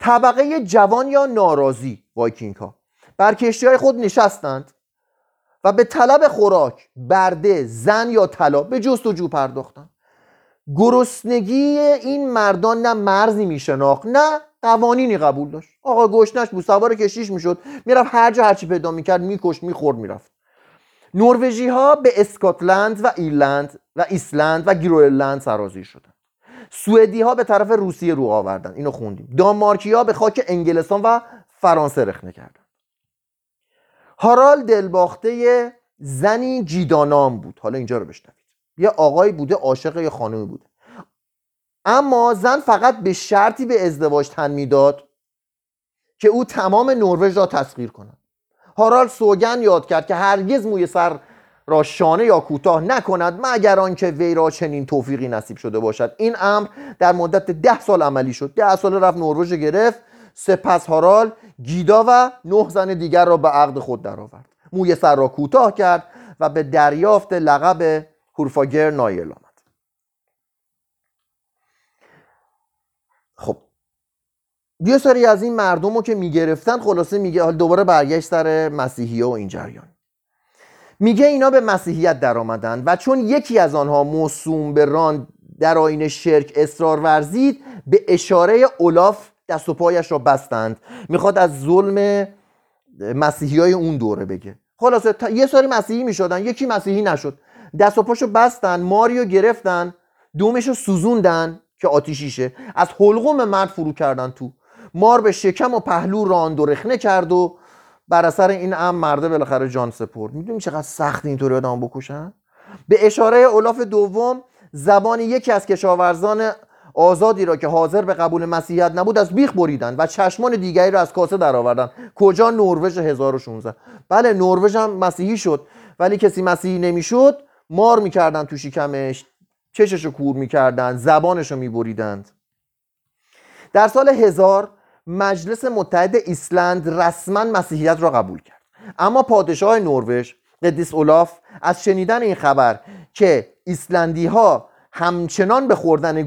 طبقه 0.00 0.64
جوان 0.64 1.08
یا 1.08 1.26
ناراضی 1.26 2.02
وایکینگ 2.16 2.56
ها 2.56 2.74
بر 3.18 3.34
کشتی 3.34 3.66
های 3.66 3.76
خود 3.76 3.96
نشستند 3.96 4.70
و 5.64 5.72
به 5.72 5.84
طلب 5.84 6.28
خوراک 6.28 6.88
برده 6.96 7.64
زن 7.66 8.10
یا 8.10 8.26
طلا 8.26 8.62
به 8.62 8.80
جستجو 8.80 9.28
پرداختند. 9.28 9.90
گرسنگی 10.76 11.78
این 11.78 12.30
مردان 12.30 12.82
نه 12.82 12.94
مرزی 12.94 13.46
میشناخت 13.46 14.06
نه 14.06 14.40
قوانینی 14.62 15.18
قبول 15.18 15.50
داشت. 15.50 15.70
آقا 15.82 16.08
گشنش 16.08 16.48
بود 16.48 16.64
سوار 16.64 16.94
کشیش 16.94 17.30
می‌شد 17.30 17.58
می‌رفت 17.86 18.10
هر 18.12 18.30
جا 18.30 18.44
هرچی 18.44 18.66
پیدا 18.66 18.90
می‌کرد 18.90 19.20
میکش 19.20 19.62
می‌خورد 19.62 19.96
می‌رفت. 19.96 20.32
نروژی 21.14 21.68
ها 21.68 21.94
به 21.94 22.20
اسکاتلند 22.20 23.04
و 23.04 23.12
ایرلند 23.16 23.80
و 23.96 24.04
ایسلند 24.08 24.62
و 24.66 24.74
گروینلند 24.74 25.40
سرازیر 25.40 25.84
شدن 25.84 26.12
سوئدی 26.70 27.22
ها 27.22 27.34
به 27.34 27.44
طرف 27.44 27.70
روسیه 27.70 28.14
رو 28.14 28.26
آوردن 28.26 28.74
اینو 28.74 28.90
خوندیم. 28.90 29.34
دانمارکی 29.36 29.92
ها 29.92 30.04
به 30.04 30.12
خاک 30.12 30.44
انگلستان 30.48 31.00
و 31.02 31.20
فرانسه 31.60 32.04
رخنه 32.04 32.32
کردن 32.32 32.65
هارال 34.18 34.62
دلباخته 34.62 35.72
زنی 35.98 36.64
جیدانام 36.64 37.40
بود. 37.40 37.60
حالا 37.62 37.78
اینجا 37.78 37.98
رو 37.98 38.04
بشنوید. 38.04 38.44
یه 38.78 38.88
آقایی 38.88 39.32
بوده 39.32 39.54
عاشق 39.54 39.96
یه 39.96 40.10
خانمی 40.10 40.46
بوده. 40.46 40.64
اما 41.84 42.34
زن 42.34 42.60
فقط 42.60 42.98
به 42.98 43.12
شرطی 43.12 43.66
به 43.66 43.86
ازدواج 43.86 44.28
تن 44.28 44.50
می‌داد 44.50 45.04
که 46.18 46.28
او 46.28 46.44
تمام 46.44 46.90
نروژ 46.90 47.36
را 47.36 47.46
تسخیر 47.46 47.90
کند. 47.90 48.18
هارال 48.76 49.08
سوگن 49.08 49.62
یاد 49.62 49.86
کرد 49.86 50.06
که 50.06 50.14
هرگز 50.14 50.66
موی 50.66 50.86
سر 50.86 51.18
را 51.66 51.82
شانه 51.82 52.24
یا 52.24 52.40
کوتاه 52.40 52.80
نکند 52.80 53.40
مگر 53.42 53.80
آنکه 53.80 54.10
وی 54.10 54.34
را 54.34 54.50
چنین 54.50 54.86
توفیقی 54.86 55.28
نصیب 55.28 55.56
شده 55.56 55.78
باشد. 55.78 56.14
این 56.16 56.36
امر 56.40 56.68
در 56.98 57.12
مدت 57.12 57.50
ده 57.50 57.80
سال 57.80 58.02
عملی 58.02 58.32
شد. 58.32 58.54
ده 58.54 58.76
سال 58.76 58.94
رفت 58.94 59.18
نروژ 59.18 59.52
گرفت. 59.52 60.00
سپس 60.34 60.86
هارال 60.86 61.32
گیدا 61.62 62.04
و 62.08 62.32
نه 62.44 62.68
زن 62.68 62.94
دیگر 62.94 63.24
را 63.24 63.36
به 63.36 63.48
عقد 63.48 63.78
خود 63.78 64.02
درآورد. 64.02 64.48
موی 64.72 64.94
سر 64.94 65.16
را 65.16 65.28
کوتاه 65.28 65.74
کرد 65.74 66.04
و 66.40 66.48
به 66.48 66.62
دریافت 66.62 67.32
لقب 67.32 68.06
هورفاگر 68.38 68.90
نایل 68.90 69.32
آمد. 69.32 69.60
خب 73.36 73.56
یه 74.80 74.98
سری 74.98 75.26
از 75.26 75.42
این 75.42 75.54
مردم 75.54 75.94
رو 75.94 76.02
که 76.02 76.14
می‌گرفتن 76.14 76.80
خلاصه 76.80 77.18
میگه 77.18 77.42
حال 77.42 77.56
دوباره 77.56 77.84
برگشت 77.84 78.28
سر 78.28 78.68
مسیحی 78.68 79.22
و 79.22 79.28
این 79.28 79.48
جریان. 79.48 79.88
میگه 81.00 81.26
اینا 81.26 81.50
به 81.50 81.60
مسیحیت 81.60 82.20
در 82.20 82.38
آمدن 82.38 82.82
و 82.86 82.96
چون 82.96 83.20
یکی 83.20 83.58
از 83.58 83.74
آنها 83.74 84.04
موسوم 84.04 84.74
به 84.74 84.84
ران 84.84 85.28
در 85.58 85.78
آین 85.78 86.08
شرک 86.08 86.52
اصرار 86.56 87.00
ورزید 87.00 87.64
به 87.86 88.04
اشاره 88.08 88.64
اولاف 88.78 89.30
دست 89.48 89.68
و 89.68 89.74
پایش 89.74 90.12
را 90.12 90.18
بستند. 90.18 90.80
می‌خواد 91.08 91.38
از 91.38 91.60
ظلم 91.60 92.28
مسیحی 93.14 93.58
های 93.58 93.72
اون 93.72 93.96
دوره 93.96 94.24
بگه. 94.24 94.58
خلاصه 94.76 95.14
یه 95.32 95.46
سری 95.46 95.66
مسیحی 95.66 96.04
می‌شدن 96.04 96.44
یکی 96.44 96.66
مسیحی 96.66 97.02
نشد. 97.02 97.38
دست 97.78 97.98
و 97.98 98.02
پاشو 98.02 98.26
بستن 98.26 98.80
ماریو 98.80 99.24
گرفتن 99.24 99.94
دومشو 100.38 100.74
سوزوندن 100.74 101.60
که 101.80 101.88
آتیشیشه 101.88 102.52
از 102.74 102.88
حلقوم 102.88 103.44
مرد 103.44 103.68
فرو 103.68 103.92
کردن 103.92 104.30
تو. 104.30 104.52
مار 104.94 105.20
به 105.20 105.32
شکم 105.32 105.74
و 105.74 105.80
پهلو 105.80 106.24
راند 106.24 106.60
و 106.60 106.66
رخنه 106.66 106.98
کرد 106.98 107.32
و 107.32 107.58
بر 108.08 108.26
اثر 108.26 108.50
این 108.50 108.74
ام 108.74 108.94
مرده 108.94 109.28
بالاخره 109.28 109.68
جان 109.68 109.90
سپرد. 109.90 110.32
می‌دونی 110.34 110.60
چقدر 110.60 110.82
سخت 110.82 111.26
اینطوری 111.26 111.54
آدم 111.54 111.80
بکشن؟ 111.80 112.32
به 112.88 113.06
اشاره 113.06 113.38
اولاف 113.38 113.80
دوم 113.80 114.42
زبان 114.72 115.20
یکی 115.20 115.52
از 115.52 115.66
کشاورزان 115.66 116.50
آزادی 116.96 117.44
را 117.44 117.56
که 117.56 117.68
حاضر 117.68 118.02
به 118.02 118.14
قبول 118.14 118.44
مسیحیت 118.44 118.92
نبود 118.94 119.18
از 119.18 119.30
بیخ 119.30 119.52
بریدن 119.52 119.94
و 119.98 120.06
چشمان 120.06 120.56
دیگری 120.56 120.90
را 120.90 121.00
از 121.00 121.12
کاسه 121.12 121.36
درآوردن. 121.36 121.90
کجا 122.14 122.50
نروژ 122.50 122.98
1016 122.98 123.74
بله 124.08 124.32
نروژ 124.32 124.76
هم 124.76 124.90
مسیحی 124.90 125.38
شد. 125.38 125.66
ولی 125.98 126.16
کسی 126.16 126.42
مسیحی 126.42 126.78
نمی‌شد 126.78 127.38
مار 127.70 128.00
می‌کردن 128.00 128.44
تو 128.44 128.56
شکمش 128.56 129.24
چششو 129.72 130.10
کور 130.10 130.36
می‌کردن 130.36 130.96
زبانشو 130.96 131.56
میبریدند. 131.56 132.30
در 133.72 133.88
سال 133.88 134.08
هزار 134.08 134.70
مجلس 135.06 135.64
متحد 135.64 136.16
ایسلند 136.16 136.88
رسما 136.88 137.44
مسیحیت 137.44 137.96
را 138.00 138.10
قبول 138.10 138.42
کرد. 138.42 138.62
اما 138.98 139.22
پادشاه 139.22 139.78
نروژ 139.78 140.32
قدیس 140.62 140.94
اولاف 140.94 141.38
از 141.62 141.84
شنیدن 141.84 142.22
این 142.22 142.34
خبر 142.34 142.80
که 143.12 143.52
ایسلندی 143.64 144.26
ها 144.26 144.68
همچنان 144.98 145.68
به 145.68 145.74
خوردن 145.74 146.22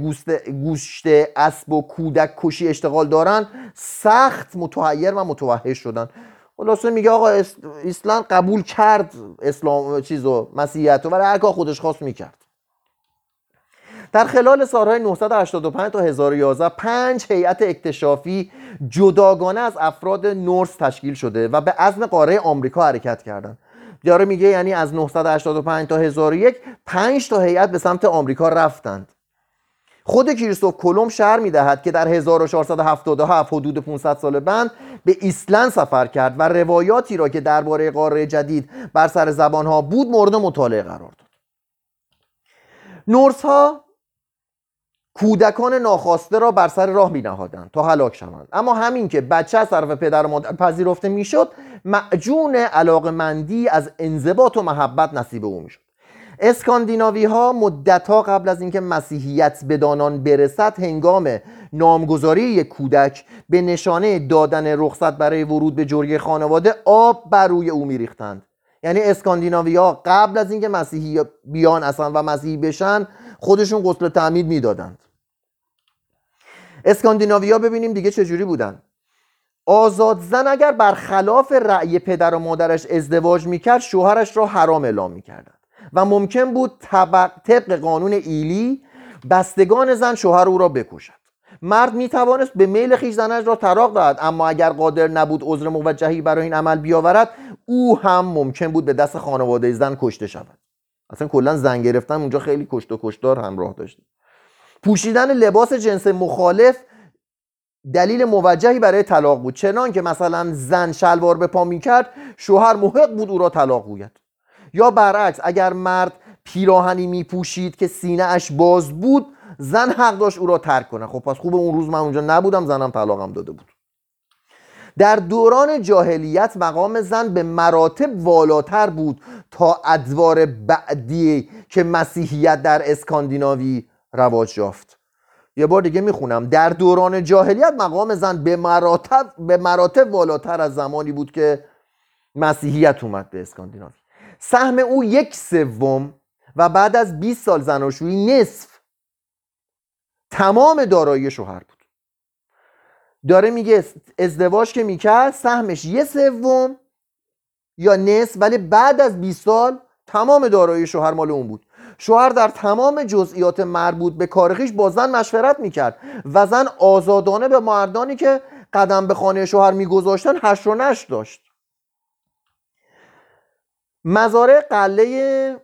گوشت 0.61 1.03
اسب 1.36 1.72
و 1.72 1.82
کودک 1.82 2.34
کشی 2.38 2.67
اشتغال 2.67 3.07
دارن 3.07 3.47
سخت 3.76 4.55
متحیر 4.55 5.13
و 5.13 5.24
متوحش 5.24 5.78
شدن. 5.78 6.07
خلاصه 6.57 6.89
میگه 6.89 7.09
آقا 7.09 7.30
ایسلند 7.84 8.24
قبول 8.24 8.61
کرد 8.61 9.13
اسلام 9.41 10.01
چیزو 10.01 10.49
مسیحیت 10.55 11.05
ولی 11.05 11.24
هر 11.24 11.38
کار 11.38 11.51
خودش 11.53 11.80
خواست 11.80 12.01
می‌کرد. 12.01 12.45
در 14.11 14.26
خلال 14.26 14.65
سالهای 14.65 14.99
985 14.99 15.91
تا 15.91 15.99
1011 15.99 16.70
پنج 16.70 17.26
هیئت 17.30 17.61
اکتشافی 17.61 18.51
جداگانه 18.89 19.59
از 19.59 19.74
افراد 19.80 20.28
نورس 20.28 20.76
تشکیل 20.76 21.13
شده 21.13 21.47
و 21.47 21.61
به 21.61 21.72
عزم 21.72 22.05
قاره 22.05 22.39
آمریکا 22.39 22.84
حرکت 22.84 23.24
کردند 23.24 23.57
داره 24.06 24.26
میگه 24.26 24.47
یعنی 24.47 24.74
از 24.74 24.93
985 24.93 25.88
تا 25.88 25.97
1001 25.97 26.56
5 26.86 27.30
تا 27.30 27.39
هیئت 27.39 27.72
به 27.72 27.78
سمت 27.78 28.06
آمریکا 28.06 28.50
رفتند. 28.50 29.12
خود 30.04 30.34
کریستوف 30.34 30.76
کلم 30.78 31.10
شهر 31.10 31.39
می‌دهد 31.39 31.84
که 31.84 31.91
در 31.91 32.08
1477 32.08 33.54
حدود 33.54 33.78
500 33.78 34.18
سال 34.18 34.39
بعد 34.39 34.72
به 35.06 35.18
ایسلند 35.22 35.72
سفر 35.72 36.08
کرد 36.08 36.36
و 36.39 36.50
روایاتی 36.50 37.18
را 37.18 37.30
که 37.30 37.41
درباره 37.41 37.91
قاره 37.91 38.28
جدید 38.28 38.70
بر 38.93 39.08
سر 39.08 39.32
زبانها 39.32 39.82
بود 39.82 40.08
مورد 40.08 40.36
مطالعه 40.36 40.84
قرار 40.84 41.00
داد. 41.00 41.30
نورس 43.08 43.41
ها 43.41 43.86
کودکان 45.20 45.74
ناخواسته 45.74 46.39
را 46.39 46.51
بر 46.51 46.67
سر 46.67 46.86
راه 46.88 47.11
می 47.11 47.22
نهادند 47.22 47.70
تا 47.74 47.84
هلاک 47.84 48.15
شوند. 48.15 48.47
اما 48.53 48.74
همین 48.74 49.07
که 49.07 49.22
بچه 49.22 49.57
از 49.57 49.70
طرف 49.70 49.91
پدر 49.91 50.26
و 50.26 50.30
مادر 50.30 50.53
پذیرفته 50.53 51.09
می‌شد 51.09 51.49
معجون 51.86 52.55
علاقمندی 52.55 53.70
از 53.70 53.91
انضباط 53.99 54.57
و 54.57 54.61
محبت 54.61 55.13
نصیب 55.13 55.45
او 55.45 55.61
می‌شد. 55.61 55.80
اسکاندیناوی 56.39 57.26
ها 57.26 57.53
مدت 57.53 58.07
ها 58.07 58.22
قبل 58.22 58.49
از 58.49 58.61
اینکه 58.61 58.80
مسیحیت 58.80 59.63
به 59.63 59.78
دانان 59.78 60.24
برسد 60.24 60.80
هنگام 60.80 61.39
نامگذاری 61.74 62.43
یک 62.43 62.67
کودک 62.67 63.26
به 63.49 63.61
نشانه 63.61 64.20
دادن 64.20 64.67
رخصت 64.67 65.17
برای 65.17 65.43
ورود 65.43 65.76
به 65.76 65.86
جرگه 65.86 66.20
خانواده 66.20 66.76
آب 66.86 67.24
بر 67.30 67.47
روی 67.47 67.70
او 67.70 67.86
میریختند. 67.86 68.41
یعنی 68.84 69.01
اسکاندیناوی 69.01 69.76
ها 69.76 70.01
قبل 70.05 70.38
از 70.38 70.51
اینکه 70.51 70.67
مسیحی 70.67 71.22
بیان 71.45 71.84
اصلا 71.84 72.11
و 72.13 72.24
مسیحی 72.24 72.57
بشن 72.57 73.07
خودشون 73.39 73.84
غسل 73.84 74.09
تعمید 74.09 74.47
می‌دادند. 74.47 74.97
اسکاندیناویا 76.89 77.59
ببینیم 77.59 77.93
دیگه 77.93 78.11
چجوری 78.11 78.45
بودن. 78.45 78.81
آزاد 79.65 80.19
زن 80.19 80.47
اگر 80.47 80.71
برخلاف 80.71 81.51
رأی 81.51 81.99
پدر 81.99 82.35
و 82.35 82.39
مادرش 82.39 82.85
ازدواج 82.85 83.47
می‌کرد 83.47 83.81
شوهرش 83.81 84.37
را 84.37 84.45
حرام 84.45 84.83
اعلام 84.83 85.11
می‌کردند. 85.11 85.59
و 85.93 86.05
ممکن 86.05 86.53
بود 86.53 86.71
طبق 86.79 87.79
قانون 87.79 88.13
ایلی 88.13 88.83
بستگان 89.29 89.95
زن 89.95 90.15
شوهر 90.15 90.47
او 90.47 90.57
را 90.57 90.69
بکشد. 90.69 91.13
مرد 91.61 91.93
می 91.93 92.09
توانست 92.09 92.51
به 92.55 92.65
میل 92.65 92.95
خیش 92.95 93.15
زنش 93.15 93.47
را 93.47 93.55
طلاق 93.55 93.93
دهد 93.93 94.17
اما 94.21 94.47
اگر 94.47 94.69
قادر 94.69 95.07
نبود 95.07 95.41
عذر 95.43 95.69
موجهی 95.69 96.21
برای 96.21 96.43
این 96.43 96.53
عمل 96.53 96.75
بیاورد 96.75 97.29
او 97.65 97.99
هم 97.99 98.25
ممکن 98.25 98.67
بود 98.67 98.85
به 98.85 98.93
دست 98.93 99.17
خانواده 99.17 99.73
زن 99.73 99.97
کشته 100.01 100.27
شود. 100.27 100.57
اصلا 101.09 101.27
کلا 101.27 101.57
زن 101.57 101.81
گرفتن 101.81 102.15
اونجا 102.15 102.39
خیلی 102.39 102.67
کشت 102.71 102.91
و 102.91 102.99
کشتار 103.03 103.39
همراه 103.39 103.73
داشته 103.77 104.03
پوشیدن 104.84 105.34
لباس 105.34 105.73
جنس 105.73 106.07
مخالف 106.07 106.77
دلیل 107.93 108.25
موجهی 108.25 108.80
برای 108.80 109.03
طلاق 109.03 109.41
بود. 109.41 109.55
چنان 109.55 109.91
که 109.91 110.01
مثلا 110.01 110.53
زن 110.53 110.91
شلوار 110.91 111.38
به 111.38 111.47
پا 111.47 111.63
می‌کرد 111.63 112.09
شوهر 112.38 112.75
محق 112.75 113.15
بود 113.15 113.30
او 113.30 113.38
را 113.38 113.49
طلاق 113.49 113.86
گوید. 113.86 114.11
یا 114.73 114.91
برعکس 114.91 115.39
اگر 115.43 115.73
مرد 115.73 116.13
پیراهنی 116.43 117.07
میپوشید 117.07 117.75
که 117.75 117.88
سینه 117.88 118.23
اش 118.23 118.51
باز 118.51 119.01
بود 119.01 119.25
زن 119.57 119.89
حق 119.89 120.17
داشت 120.17 120.38
او 120.38 120.47
را 120.47 120.57
ترک 120.57 120.89
کنه 120.89 121.07
خب 121.07 121.19
پس 121.19 121.38
خوب 121.38 121.55
اون 121.55 121.75
روز 121.75 121.89
من 121.89 121.99
اونجا 121.99 122.21
نبودم 122.21 122.65
زنم 122.65 122.91
طلاقم 122.91 123.34
داده 123.34 123.51
بود. 123.51 123.71
در 124.97 125.15
دوران 125.15 125.82
جاهلیت 125.82 126.57
مقام 126.57 127.01
زن 127.01 127.34
به 127.34 127.43
مراتب 127.43 128.27
والاتر 128.27 128.89
بود 128.89 129.21
تا 129.51 129.82
ادوار 129.86 130.45
بعدی 130.45 131.49
که 131.69 131.84
مسیحیت 131.84 132.61
در 132.61 132.91
اسکاندیناوی 132.91 133.88
رواج 134.14 134.57
یافت. 134.57 134.99
یه 135.55 135.68
بار 135.68 135.82
دیگه 135.82 136.01
می‌خونم. 136.01 136.45
در 136.45 136.70
دوران 136.70 137.24
جاهلیت 137.24 137.74
مقام 137.80 138.16
زن 138.16 138.43
به 138.43 138.55
مراتب 138.55 139.34
به 139.38 139.57
مراتب 139.57 140.14
والاتر 140.14 140.62
از 140.62 140.76
زمانی 140.76 141.12
بود 141.12 141.32
که 141.32 141.66
مسیحیت 142.36 143.03
اومد 143.03 143.30
به 143.30 143.41
اسکاندیناوی. 143.41 143.93
سهم 144.39 144.80
او 144.80 145.03
یک 145.03 145.36
سوم 145.36 146.14
و 146.55 146.70
بعد 146.70 146.95
از 146.95 147.20
20 147.20 147.45
سال 147.45 147.62
زناشویی 147.62 148.26
نصف 148.26 148.80
تمام 150.32 150.86
دارایی 150.86 151.32
شوهر 151.32 151.60
بود. 151.60 151.86
داره 153.28 153.49
میگه 153.49 153.86
ازدواج 154.20 154.74
که 154.74 154.84
می‌کرد 154.84 155.34
سهمش 155.34 155.86
یه 155.86 156.03
سوم 156.03 156.76
یا 157.78 157.95
نصف 157.95 158.38
ولی 158.39 158.57
بعد 158.57 159.01
از 159.01 159.22
20 159.22 159.45
سال 159.45 159.80
تمام 160.07 160.47
دارایی 160.47 160.88
شوهر 160.88 161.12
مال 161.12 161.32
اون 161.32 161.47
بود. 161.47 161.66
شوهر 162.02 162.30
در 162.30 162.47
تمام 162.47 163.04
جزئیات 163.04 163.60
مربوط 163.60 164.14
به 164.14 164.28
کارخیش 164.28 164.72
با 164.72 164.89
زن 164.89 165.12
مشورت 165.12 165.60
می‌کرد 165.60 165.97
و 166.34 166.47
زن 166.47 166.66
آزادانه 166.80 167.47
به 167.47 167.60
مردانی 167.60 168.16
که 168.16 168.41
قدم 168.74 169.08
به 169.08 169.14
خانه 169.14 169.45
شوهر 169.45 169.72
میگذاشتن 169.72 170.34
هش 170.43 170.68
و 170.68 170.76
نش 170.76 171.04
داشت. 171.04 171.41
مزارع 174.06 174.62
قله 174.70 175.56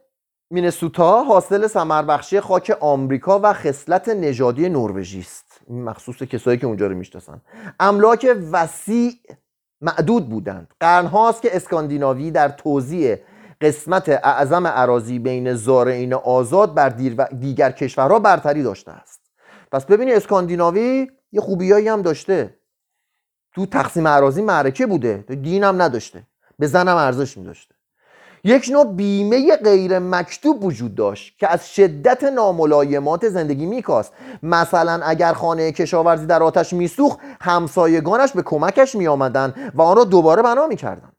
مینسوتا 0.49 1.23
حاصل 1.23 1.67
سمربخشی 1.67 2.39
خاک 2.39 2.77
آمریکا 2.79 3.39
و 3.43 3.53
خصلت 3.53 4.09
نژادی 4.09 4.69
نروژی 4.69 5.19
است. 5.19 5.61
مخصوص 5.69 6.15
کسایی 6.15 6.57
که 6.57 6.67
اونجا 6.67 6.87
رو 6.87 6.95
می‌شناسن. 6.95 7.41
املاک 7.79 8.35
وسیع 8.51 9.13
معدود 9.81 10.29
بودند. 10.29 10.73
قرنهاست 10.79 11.41
که 11.41 11.55
اسکاندیناوی 11.55 12.31
در 12.31 12.49
توزیع 12.49 13.17
قسمت 13.61 14.09
اعظم 14.09 14.67
عراضی 14.67 15.19
بین 15.19 15.53
زارعین 15.53 16.13
آزاد 16.13 16.73
بر 16.73 16.89
دیگر 17.39 17.71
کشورها 17.71 18.19
برتری 18.19 18.63
داشته 18.63 18.91
است. 18.91 19.21
پس 19.71 19.85
ببینید 19.85 20.15
اسکاندیناوی 20.15 21.11
یه 21.31 21.41
خوبیایی 21.41 21.87
هم 21.87 22.01
داشته. 22.01 22.55
تو 23.55 23.65
تقسیم 23.65 24.07
عراضی 24.07 24.41
معرکه 24.41 24.85
بوده 24.85 25.25
دین 25.41 25.63
هم 25.63 25.81
نداشته 25.81 26.23
به 26.59 26.67
زنم 26.67 26.97
ارزش 26.97 27.37
میداشته. 27.37 27.75
یک 28.43 28.69
نوع 28.71 28.93
بیمه 28.93 29.55
غیر 29.55 29.99
مکتوب 29.99 30.63
وجود 30.63 30.95
داشت 30.95 31.37
که 31.39 31.47
از 31.51 31.69
شدت 31.69 32.23
ناملایمات 32.23 33.29
زندگی 33.29 33.65
میکاست. 33.65 34.13
مثلا 34.43 35.01
اگر 35.05 35.33
خانه 35.33 35.71
کشاورزی 35.71 36.25
در 36.25 36.43
آتش 36.43 36.73
میسوخت 36.73 37.19
همسایگانش 37.41 38.31
به 38.31 38.41
کمکش 38.41 38.95
میآمدند 38.95 39.71
و 39.75 39.81
آن 39.81 39.97
را 39.97 40.03
دوباره 40.03 40.41
بنا 40.41 40.67
می‌کردند 40.67 41.14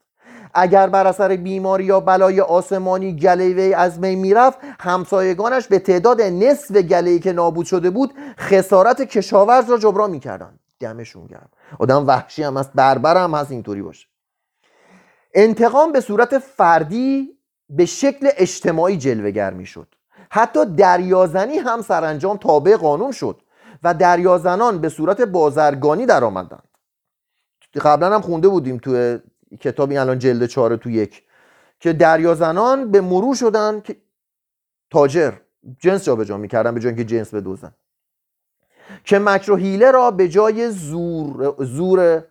اگر 0.57 0.86
بر 0.86 1.07
اثر 1.07 1.36
بیماری 1.36 1.84
یا 1.84 2.00
بلای 2.00 2.40
آسمانی 2.40 3.16
گله 3.16 3.74
از 3.76 4.00
بین 4.00 4.18
می‌رفت 4.18 4.59
همسایگانش 4.80 5.66
به 5.66 5.78
تعداد 5.78 6.22
نصف 6.22 6.76
گله 6.76 7.18
که 7.18 7.32
نابود 7.32 7.66
شده 7.66 7.90
بود 7.90 8.14
خسارت 8.38 9.02
کشاورز 9.02 9.70
را 9.70 9.78
جبران 9.78 10.11
می‌کردند. 10.11 10.61
دمشون 10.80 11.26
گرم. 11.26 11.48
آدم 11.78 12.07
وحشی 12.07 12.42
هم 12.42 12.57
هست 12.57 12.70
بربر 12.74 13.16
هم 13.16 13.34
هست 13.34 13.50
اینطوری 13.50 13.82
باشه. 13.82 14.07
انتقام 15.34 15.92
به 15.92 16.00
صورت 16.00 16.38
فردی 16.38 17.38
به 17.70 17.86
شکل 17.86 18.28
اجتماعی 18.36 18.96
جلوگر 18.96 19.50
می‌شد. 19.50 19.88
حتی 20.30 20.64
دریازنی 20.64 21.59
هم 21.59 21.82
سرانجام 21.82 22.36
تابع 22.36 22.76
قانون 22.76 23.12
شد 23.12 23.42
و 23.82 23.94
دریازنان 23.94 24.78
به 24.78 24.88
صورت 24.88 25.20
بازرگانی 25.20 26.07
در 26.07 26.24
آمدند 26.24 26.68
قبلا 27.84 28.14
هم 28.14 28.20
خونده 28.20 28.48
بودیم 28.48 28.78
تو 28.78 29.18
کتابی 29.61 29.96
الان 29.96 30.18
جلد 30.18 30.46
چهار 30.46 30.76
تو 30.76 30.90
یک. 30.90 31.22
که 31.80 31.92
دریازنان 31.92 32.90
به 32.90 33.00
مرور 33.00 33.34
شدن 33.34 33.80
که 33.80 33.96
تاجر 34.90 35.32
جنس 35.78 36.04
جابجا 36.04 36.36
می‌کردن 36.36 36.74
به 36.74 36.80
جای 36.80 36.88
اینکه 36.88 37.04
جنس 37.04 37.34
بدوزن. 37.34 37.74
که 39.04 39.18
مکر 39.18 39.52
و 39.52 39.57
حیله 39.57 39.90
را 39.90 40.11
به 40.11 40.28
جای 40.28 40.70
زور, 40.70 41.64
زور 41.64 42.24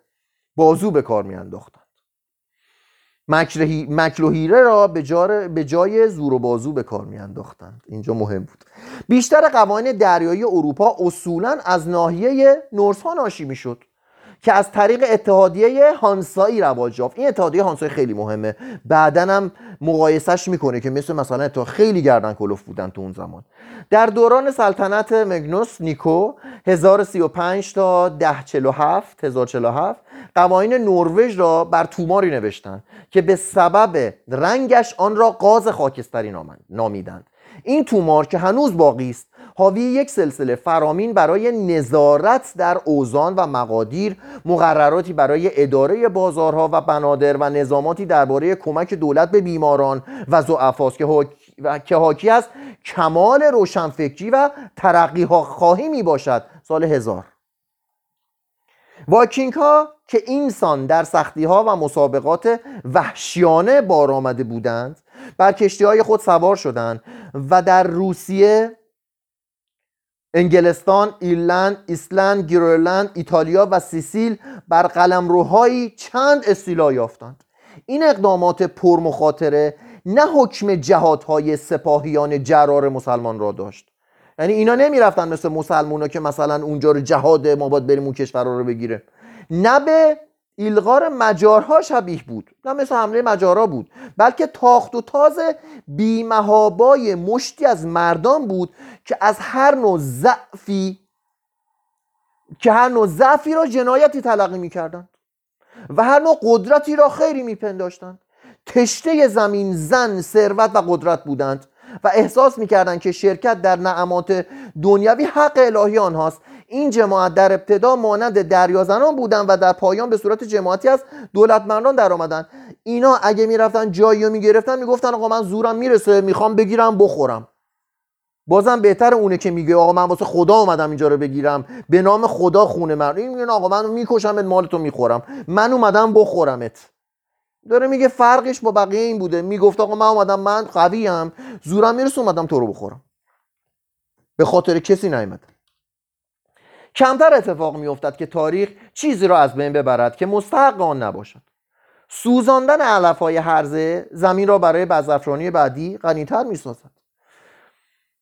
بازو 0.56 0.92
به 0.92 1.02
کار 1.02 1.24
میانداختند. 1.24 1.86
مکر 3.28 4.24
و 4.24 4.30
حیله 4.30 4.62
را 4.62 4.88
به, 4.88 5.48
به 5.48 5.64
جای 5.64 6.10
زور 6.10 6.34
و 6.34 6.40
بازو 6.40 6.74
به 6.74 6.84
کار 6.84 7.06
میانداختند. 7.06 7.82
اینجا 7.86 8.14
مهم 8.14 8.44
بود. 8.44 8.66
بیشتر 9.08 9.50
قوانین 9.50 9.98
دریایی 9.98 10.44
اروپا 10.44 10.96
اصولا 11.00 11.60
از 11.66 11.88
ناحیه 11.88 12.64
نورس 12.72 13.02
ها 13.02 13.14
ناشی 13.14 13.46
می‌شد. 13.46 13.84
که 14.46 14.54
از 14.54 14.72
طریق 14.72 15.04
اتحادیه 15.12 15.94
هانسایی 15.94 16.62
رواج 16.62 17.00
یافت. 17.00 17.20
این 17.20 17.28
اتحادیه 17.28 17.64
هانسایی 17.64 17.92
خیلی 17.92 18.14
مهمه. 18.14 18.56
بعدا 18.86 19.22
هم 19.22 19.52
مقایسش 19.82 20.48
می‌کنه 20.48 20.80
که 20.80 20.90
مثل 20.90 21.14
مثلا 21.14 21.44
اتحاد 21.44 21.68
خیلی 21.68 22.02
گردن 22.02 22.34
کلوف 22.34 22.62
بودن 22.62 22.90
تو 22.90 23.02
اون 23.02 23.12
زمان. 23.12 23.44
در 23.90 24.06
دوران 24.06 24.52
سلطنت 24.52 25.12
مگنوس 25.12 25.82
نیکو 25.82 26.34
1035 26.68 27.74
تا 27.74 28.10
1047 28.10 29.24
1047 29.24 30.02
قوانین 30.36 30.74
نروژ 30.74 31.40
را 31.40 31.64
بر 31.64 31.84
توماری 31.84 32.32
نوشتند 32.32 32.84
که 33.12 33.22
به 33.22 33.36
سبب 33.36 34.14
رنگش 34.28 34.96
آن 34.98 35.16
را 35.16 35.32
قاز 35.32 35.68
خاکستری 35.68 36.34
نامیدند. 36.70 37.28
این 37.64 37.86
تومار 37.86 38.26
که 38.26 38.38
هنوز 38.38 38.78
باقی 38.78 39.10
است 39.10 39.28
حاوی 39.58 39.82
یک 39.82 40.10
سلسله 40.10 40.56
فرامین 40.56 41.14
برای 41.14 41.52
نظارت 41.52 42.54
در 42.58 42.78
اوزان 42.86 43.36
و 43.36 43.48
مقادیر 43.48 44.18
مقرراتی 44.46 45.14
برای 45.14 45.64
اداره 45.64 46.10
بازارها 46.10 46.70
و 46.72 46.82
بنادر 46.82 47.38
و 47.38 47.50
نظاماتی 47.50 48.06
درباره 48.06 48.56
کمک 48.56 48.94
دولت 48.94 49.32
به 49.32 49.42
بیماران 49.42 50.04
و 50.28 50.42
ضعفاست 50.42 50.98
که 51.86 51.96
حاکی 51.96 52.30
است 52.30 52.50
کمال 52.86 53.44
روشنفکری 53.44 54.30
و 54.30 54.50
ترقی 54.76 55.24
ها 55.24 55.44
خواهی 55.44 55.90
می 55.90 56.04
باشد 56.04 56.44
سال 56.64 56.84
هزار. 56.84 57.26
واکینگ 59.08 59.54
ها 59.54 59.90
که 60.08 60.22
اینسان 60.26 60.86
در 60.86 61.04
سختی 61.04 61.44
ها 61.44 61.64
و 61.68 61.76
مسابقات 61.76 62.60
وحشیانه 62.94 63.82
بار 63.82 64.12
آمده 64.12 64.44
بودند 64.44 65.00
بر 65.38 65.52
کشتی 65.52 65.84
های 65.84 66.04
خود 66.04 66.20
سوار 66.20 66.56
شدند 66.56 67.02
و 67.50 67.62
در 67.62 67.84
روسیه 67.84 68.78
انگلستان، 70.36 71.16
ایرلند، 71.20 71.78
ایسلند، 71.88 72.48
گیرلند، 72.48 73.10
ایتالیا 73.14 73.68
و 73.72 73.80
سیسیل 73.80 74.38
بر 74.68 74.84
قلمروهایی 74.84 75.90
چند 75.90 76.44
استیلا 76.48 76.94
یافتند. 76.94 77.44
این 77.86 78.04
اقدامات 78.04 78.64
پرمخاطره 78.64 79.76
نه 80.06 80.22
حکم 80.36 80.76
جهادهای 80.76 81.58
سپاهیان 81.58 82.44
جرار 82.44 82.90
مسلمان 82.90 83.40
را 83.40 83.52
داشت. 83.52 83.92
یعنی 84.40 84.54
اینا 84.54 84.76
نمی‌رفتن 84.76 85.28
مثل 85.28 85.50
مسلمونا 85.50 86.08
که 86.08 86.20
مثلا 86.20 86.64
اونجا 86.64 86.92
رو 86.92 87.00
جهاد 87.00 87.48
ما 87.48 87.70
باید 87.70 87.88
بریم 87.88 88.04
اون 88.04 88.14
کشور 88.14 88.44
رو 88.44 88.64
بگیره 88.64 89.04
نه 89.50 89.80
به 89.80 90.18
ایلغار 90.56 91.10
مجارها 91.10 91.82
شبیه 91.82 92.24
بود. 92.28 92.50
نه 92.66 92.74
مثل 92.74 92.96
حمله 92.96 93.22
مجارها 93.22 93.68
بود 93.68 93.92
بلکه 94.18 94.48
تاخت 94.48 94.96
و 94.96 95.02
تاز 95.02 95.40
بیمهابای 95.88 97.16
مشتی 97.16 97.66
از 97.66 97.86
مردان 97.86 98.48
بود 98.48 98.76
که 99.06 99.18
از 99.22 99.36
هر 99.40 99.76
نوع 99.76 100.00
ضعفی 100.00 101.00
که 102.60 102.72
هر 102.72 102.88
نوع 102.88 103.08
ضعفی 103.08 103.54
را 103.54 103.68
جنایتی 103.68 104.22
تلقی 104.22 104.58
می‌کردند 104.58 105.10
و 105.90 106.04
هر 106.04 106.20
نوع 106.20 106.38
قدرتی 106.42 106.96
را 106.96 107.10
خیری 107.10 107.44
میپنداشتند. 107.44 108.20
تشته 108.66 109.28
زمین 109.28 109.76
زن 109.76 110.22
ثروت 110.22 110.72
و 110.76 110.82
قدرت 110.82 111.24
بودند 111.24 111.66
و 112.04 112.12
احساس 112.14 112.58
می‌کردند 112.58 113.00
که 113.00 113.12
شرکت 113.12 113.62
در 113.62 113.76
نعمات 113.76 114.46
دنیوی 114.84 115.24
حق 115.26 115.54
الهی 115.56 115.98
آنهاست. 115.98 116.42
این 116.68 116.90
جماعت 116.90 117.34
در 117.34 117.54
ابتدا 117.54 117.96
مانند 117.96 118.42
دریازنان 118.42 119.16
بودن 119.16 119.46
و 119.46 119.58
در 119.58 119.74
پایان 119.74 120.10
به 120.10 120.18
صورت 120.18 120.44
جماعتی 120.44 120.88
از 120.88 121.04
دولتمندان 121.34 121.96
در 121.96 122.14
آمدن. 122.14 122.48
اینا 122.84 123.20
اگه 123.24 123.46
می‌رفتن 123.46 123.92
جایی 123.92 124.24
رو 124.26 124.32
می‌گرفتن 124.32 124.80
می‌گفتن 124.80 125.14
آقا 125.14 125.28
من 125.28 125.44
زورم 125.44 125.76
می‌رسه 125.76 126.22
می‌خوام 126.22 126.56
بگیرم 126.56 126.98
بخورم. 126.98 127.48
بازم 128.48 128.82
بهتر 128.82 129.14
اونه 129.14 129.38
که 129.38 129.52
میگه 129.52 129.76
آقا 129.76 129.94
من 129.94 130.04
واسه 130.04 130.26
خدا 130.26 130.56
اومدم 130.56 130.90
اینجا 130.90 131.08
رو 131.08 131.18
بگیرم. 131.18 131.66
به 131.90 132.02
نام 132.02 132.28
خدا 132.28 132.66
خونه 132.66 132.96
من. 132.96 133.18
این 133.18 133.30
میگه 133.30 133.46
آقا 133.46 133.68
من 133.68 133.90
می‌کشم 133.90 134.42
مال 134.42 134.68
تو 134.68 134.78
می‌خورم. 134.78 135.24
من 135.48 135.74
اومدم 135.74 136.14
بخورمت. 136.14 136.90
داره 137.70 137.88
میگه 137.88 138.08
فرقش 138.08 138.60
با 138.60 138.72
بقیه 138.72 139.00
این 139.02 139.20
بوده. 139.20 139.42
می‌گفت 139.42 139.80
آقا 139.80 139.96
من 139.96 140.06
اومدم 140.06 140.40
من 140.40 140.62
قویم. 140.62 141.32
زورم 141.64 141.96
می‌رسه 141.96 142.20
اومدم 142.20 142.46
تو 142.46 142.60
رو 142.60 142.68
بخورم. 142.68 143.02
به 144.38 144.46
خاطر 144.46 144.80
کسی 144.80 145.10
نیومده 145.10 145.55
کمتر 146.96 147.34
اتفاق 147.34 147.78
میافتد 147.78 148.18
که 148.18 148.26
تاریخ 148.26 148.70
چیزی 148.94 149.28
را 149.28 149.38
از 149.38 149.56
بین 149.56 149.74
ببرد 149.74 150.16
که 150.16 150.26
مستحق 150.26 150.82
آن 150.82 151.04
نباشد. 151.04 151.42
سوزاندن 152.10 152.82
علف 152.82 153.20
های 153.20 153.38
هرزه 153.38 154.10
زمین 154.12 154.48
را 154.48 154.58
برای 154.58 154.86
بزرفرانی 154.86 155.52
بعدی 155.52 155.98
غنیتر 155.98 156.44
می‌سازد. 156.44 156.92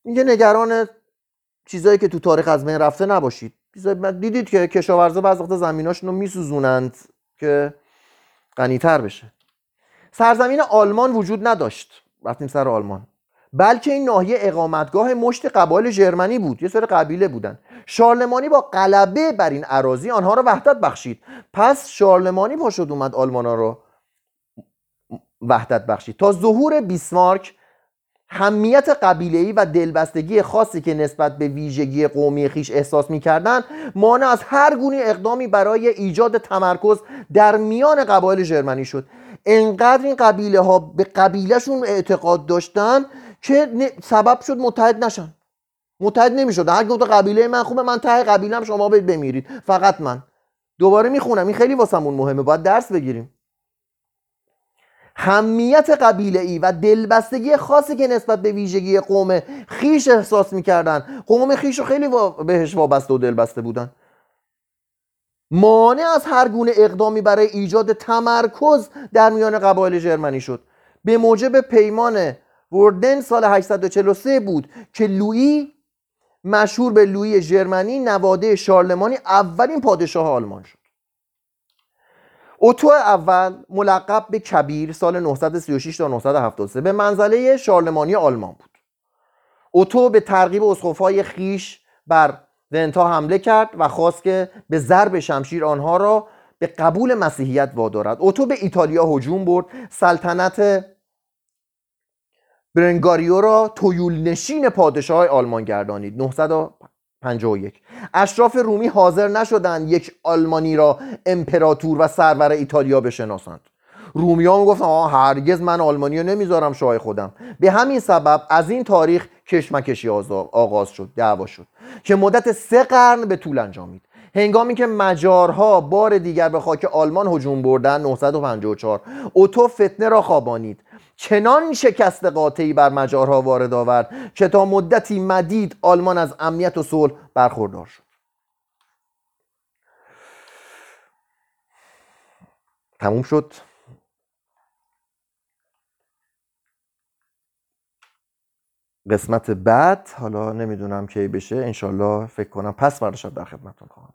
میگه 0.03 0.23
نگران 0.23 0.87
چیزایی 1.65 1.97
که 1.97 2.07
تو 2.07 2.19
تاریخ 2.19 2.47
از 2.47 2.65
بین 2.65 2.79
رفته 2.79 3.05
نباشید. 3.05 3.53
دیدید 4.19 4.49
که 4.49 4.67
کشاورزا 4.67 5.21
بعض 5.21 5.41
وقت 5.41 5.55
زمیناشون 5.55 6.09
رو 6.09 6.15
میسوزونند 6.15 6.97
که 7.39 7.73
غنیتر 8.57 9.01
بشه. 9.01 9.33
سرزمین 10.11 10.61
آلمان 10.61 11.11
وجود 11.11 11.47
نداشت. 11.47 12.03
رفتیم 12.25 12.47
سر 12.47 12.67
آلمان. 12.67 13.07
بلکه 13.53 13.93
این 13.93 14.05
ناحیه 14.05 14.37
اقامتگاه 14.39 15.13
مشت 15.13 15.45
قبایل 15.45 15.89
ژرمنی 15.89 16.39
بود. 16.39 16.63
یه 16.63 16.69
سری 16.69 16.85
قبیله 16.85 17.27
بودن. 17.27 17.59
شارلمانی 17.85 18.49
با 18.49 18.61
غلبه 18.61 19.31
بر 19.31 19.49
این 19.49 19.63
عراضی 19.63 20.11
آنها 20.11 20.33
را 20.33 20.43
وحدت 20.45 20.77
بخشید. 20.77 21.19
پس 21.53 21.87
شارلمانی 21.87 22.57
پاشد 22.57 22.87
اومد 22.89 23.15
آلمان 23.15 23.45
ها 23.45 23.55
رو 23.55 23.77
وحدت 25.41 25.85
بخشید. 25.85 26.17
تا 26.17 26.31
ظهور 26.31 26.81
بیسمارک 26.81 27.55
همیت 28.27 28.89
قبیله‌ای 29.01 29.51
و 29.51 29.65
دلبستگی 29.65 30.41
خاصی 30.41 30.81
که 30.81 30.93
نسبت 30.93 31.37
به 31.37 31.47
ویژگی 31.47 32.07
قومی 32.07 32.49
خیش 32.49 32.71
احساس 32.71 33.09
می‌کردند 33.09 33.63
مانع 33.95 34.27
از 34.27 34.39
هر 34.43 34.75
گونه 34.75 35.01
اقدامی 35.03 35.47
برای 35.47 35.87
ایجاد 35.87 36.37
تمرکز 36.37 36.99
در 37.33 37.57
میان 37.57 38.03
قبایل 38.03 38.43
ژرمنی 38.43 38.85
شد. 38.85 39.05
انقدر 39.45 40.05
این 40.05 40.15
قبیله 40.15 40.59
ها 40.59 40.79
به 40.79 41.03
قبیلهشون 41.03 41.83
اعتقاد 41.85 42.45
داشتن 42.45 43.05
که 43.43 43.91
سبب 44.03 44.41
شد 44.41 44.57
متحد 44.57 45.03
نشن؟ 45.03 45.33
متحد 45.99 46.31
نمی‌شد. 46.31 46.69
هر 46.69 46.83
گفت 46.83 47.01
قبیله 47.01 47.47
من 47.47 47.63
خوبه 47.63 47.81
من 47.81 47.97
ته 47.97 48.23
قبیلم 48.23 48.63
شما 48.63 48.89
بمیرید. 48.89 49.47
فقط 49.65 50.01
من. 50.01 50.23
دوباره 50.79 51.09
می‌خونم. 51.09 51.47
این 51.47 51.55
خیلی 51.55 51.75
واسمون 51.75 52.13
مهمه. 52.13 52.41
باید 52.41 52.63
درس 52.63 52.91
بگیریم. 52.91 53.33
همیت 55.15 55.89
قبیله 55.89 56.39
ای 56.39 56.59
و 56.59 56.71
دلبستگی 56.71 57.57
خاصی 57.57 57.95
که 57.95 58.07
نسبت 58.07 58.41
به 58.41 58.51
ویژگی 58.51 58.99
قوم 58.99 59.39
خیش 59.67 60.07
احساس 60.07 60.53
می‌کردن. 60.53 61.23
قوم 61.27 61.55
خیش 61.55 61.79
رو 61.79 61.85
خیلی 61.85 62.09
بهش 62.45 62.75
وابسته 62.75 63.13
و 63.13 63.17
دلبسته 63.17 63.61
بودن. 63.61 63.91
مانع 65.51 66.03
از 66.15 66.25
هر 66.25 66.47
گونه 66.47 66.71
اقدامی 66.75 67.21
برای 67.21 67.45
ایجاد 67.45 67.93
تمرکز 67.93 68.89
در 69.13 69.29
میان 69.29 69.59
قبایل 69.59 69.99
جرمنی 69.99 70.41
شد. 70.41 70.63
به 71.03 71.17
موجب 71.17 71.61
پیمان 71.61 72.35
وردن 72.73 73.21
سال 73.21 73.43
843 73.43 74.39
بود 74.39 74.69
که 74.93 75.07
لویی 75.07 75.73
مشهور 76.43 76.93
به 76.93 77.05
لویی 77.05 77.41
ژرمنی 77.41 77.99
نواده 77.99 78.55
شارلمانی 78.55 79.17
اولین 79.25 79.81
پادشاه 79.81 80.29
آلمان 80.29 80.63
شد. 80.63 80.77
اوتو 82.57 82.87
اول 82.87 83.63
ملقب 83.69 84.25
به 84.29 84.39
کبیر 84.39 84.91
سال 84.91 85.19
936 85.19 85.97
تا 85.97 86.07
973 86.07 86.81
به 86.81 86.91
منزله 86.91 87.57
شارلمانی 87.57 88.15
آلمان 88.15 88.51
بود. 88.51 88.77
اوتو 89.71 90.09
به 90.09 90.19
ترغیب 90.19 90.63
اسقفهای 90.63 91.23
خیش 91.23 91.81
بر 92.07 92.37
ونتا 92.71 93.13
حمله 93.13 93.39
کرد 93.39 93.69
و 93.77 93.87
خواست 93.87 94.23
که 94.23 94.49
به 94.69 94.79
ضرب 94.79 95.19
شمشیر 95.19 95.65
آنها 95.65 95.97
را 95.97 96.27
به 96.59 96.67
قبول 96.67 97.13
مسیحیت 97.13 97.71
وادارد. 97.75 98.17
اوتو 98.19 98.45
به 98.45 98.55
ایتالیا 98.61 99.05
هجوم 99.05 99.45
برد. 99.45 99.65
سلطنت 99.91 100.85
برنگاریو 102.75 103.41
را 103.41 103.71
تویول 103.75 104.13
نشین 104.13 104.69
پادشاه 104.69 105.27
آلمان 105.27 105.63
گردانید. 105.63 106.17
951 106.17 107.81
اشراف 108.13 108.55
رومی 108.55 108.87
حاضر 108.87 109.27
نشدند 109.27 109.91
یک 109.91 110.11
آلمانی 110.23 110.75
را 110.75 110.99
امپراتور 111.25 111.97
و 112.01 112.07
سرور 112.07 112.51
ایتالیا 112.51 113.01
بشناسند. 113.01 113.59
رومی 114.13 114.45
ها 114.45 114.65
گفتن 114.65 114.85
آه 114.85 115.11
هرگز 115.11 115.61
من 115.61 115.81
آلمانی 115.81 116.19
رو 116.19 116.25
نمی‌ذارم 116.25 116.73
شاه 116.73 116.97
خودم. 116.97 117.33
به 117.59 117.71
همین 117.71 117.99
سبب 117.99 118.41
از 118.49 118.69
این 118.69 118.83
تاریخ 118.83 119.27
کشمکشی 119.47 120.09
آغاز 120.09 120.89
شد 120.89 121.09
دعوا 121.15 121.45
شد 121.45 121.67
که 122.03 122.15
مدت 122.15 122.51
سه 122.51 122.83
قرن 122.83 123.25
به 123.25 123.35
طول 123.35 123.59
انجامید. 123.59 124.01
هنگامی 124.35 124.75
که 124.75 124.85
مجارها 124.85 125.81
بار 125.81 126.17
دیگر 126.17 126.49
به 126.49 126.59
خاک 126.59 126.85
آلمان 126.85 127.27
هجوم 127.27 127.61
بردن 127.61 128.01
954 128.01 129.01
اوتو 129.33 129.67
فتنه 129.67 130.09
را 130.09 130.21
خوابانید. 130.21 130.79
چنان 131.23 131.73
شکست 131.73 132.25
قاطعی 132.25 132.73
بر 132.73 132.89
مجارها 132.89 133.41
وارد 133.41 133.73
آورد 133.73 134.33
که 134.35 134.47
تا 134.47 134.65
مدتی 134.65 135.19
مدید 135.19 135.77
آلمان 135.81 136.17
از 136.17 136.35
امنیت 136.39 136.77
و 136.77 136.83
صلح 136.83 137.13
برخوردار 137.33 137.85
شد. 137.85 138.03
تموم 142.99 143.21
شد. 143.23 143.53
قسمت 149.11 149.51
بعد 149.51 150.09
حالا 150.09 150.51
نمی‌دونم 150.53 151.07
کی 151.07 151.27
بشه 151.27 151.55
انشالله 151.55 152.27
فکر 152.27 152.49
کنم 152.49 152.71
پس 152.73 152.99
فردا 152.99 153.29
در 153.29 153.45
خدمتتون 153.45 153.87
خواهم. 153.87 154.12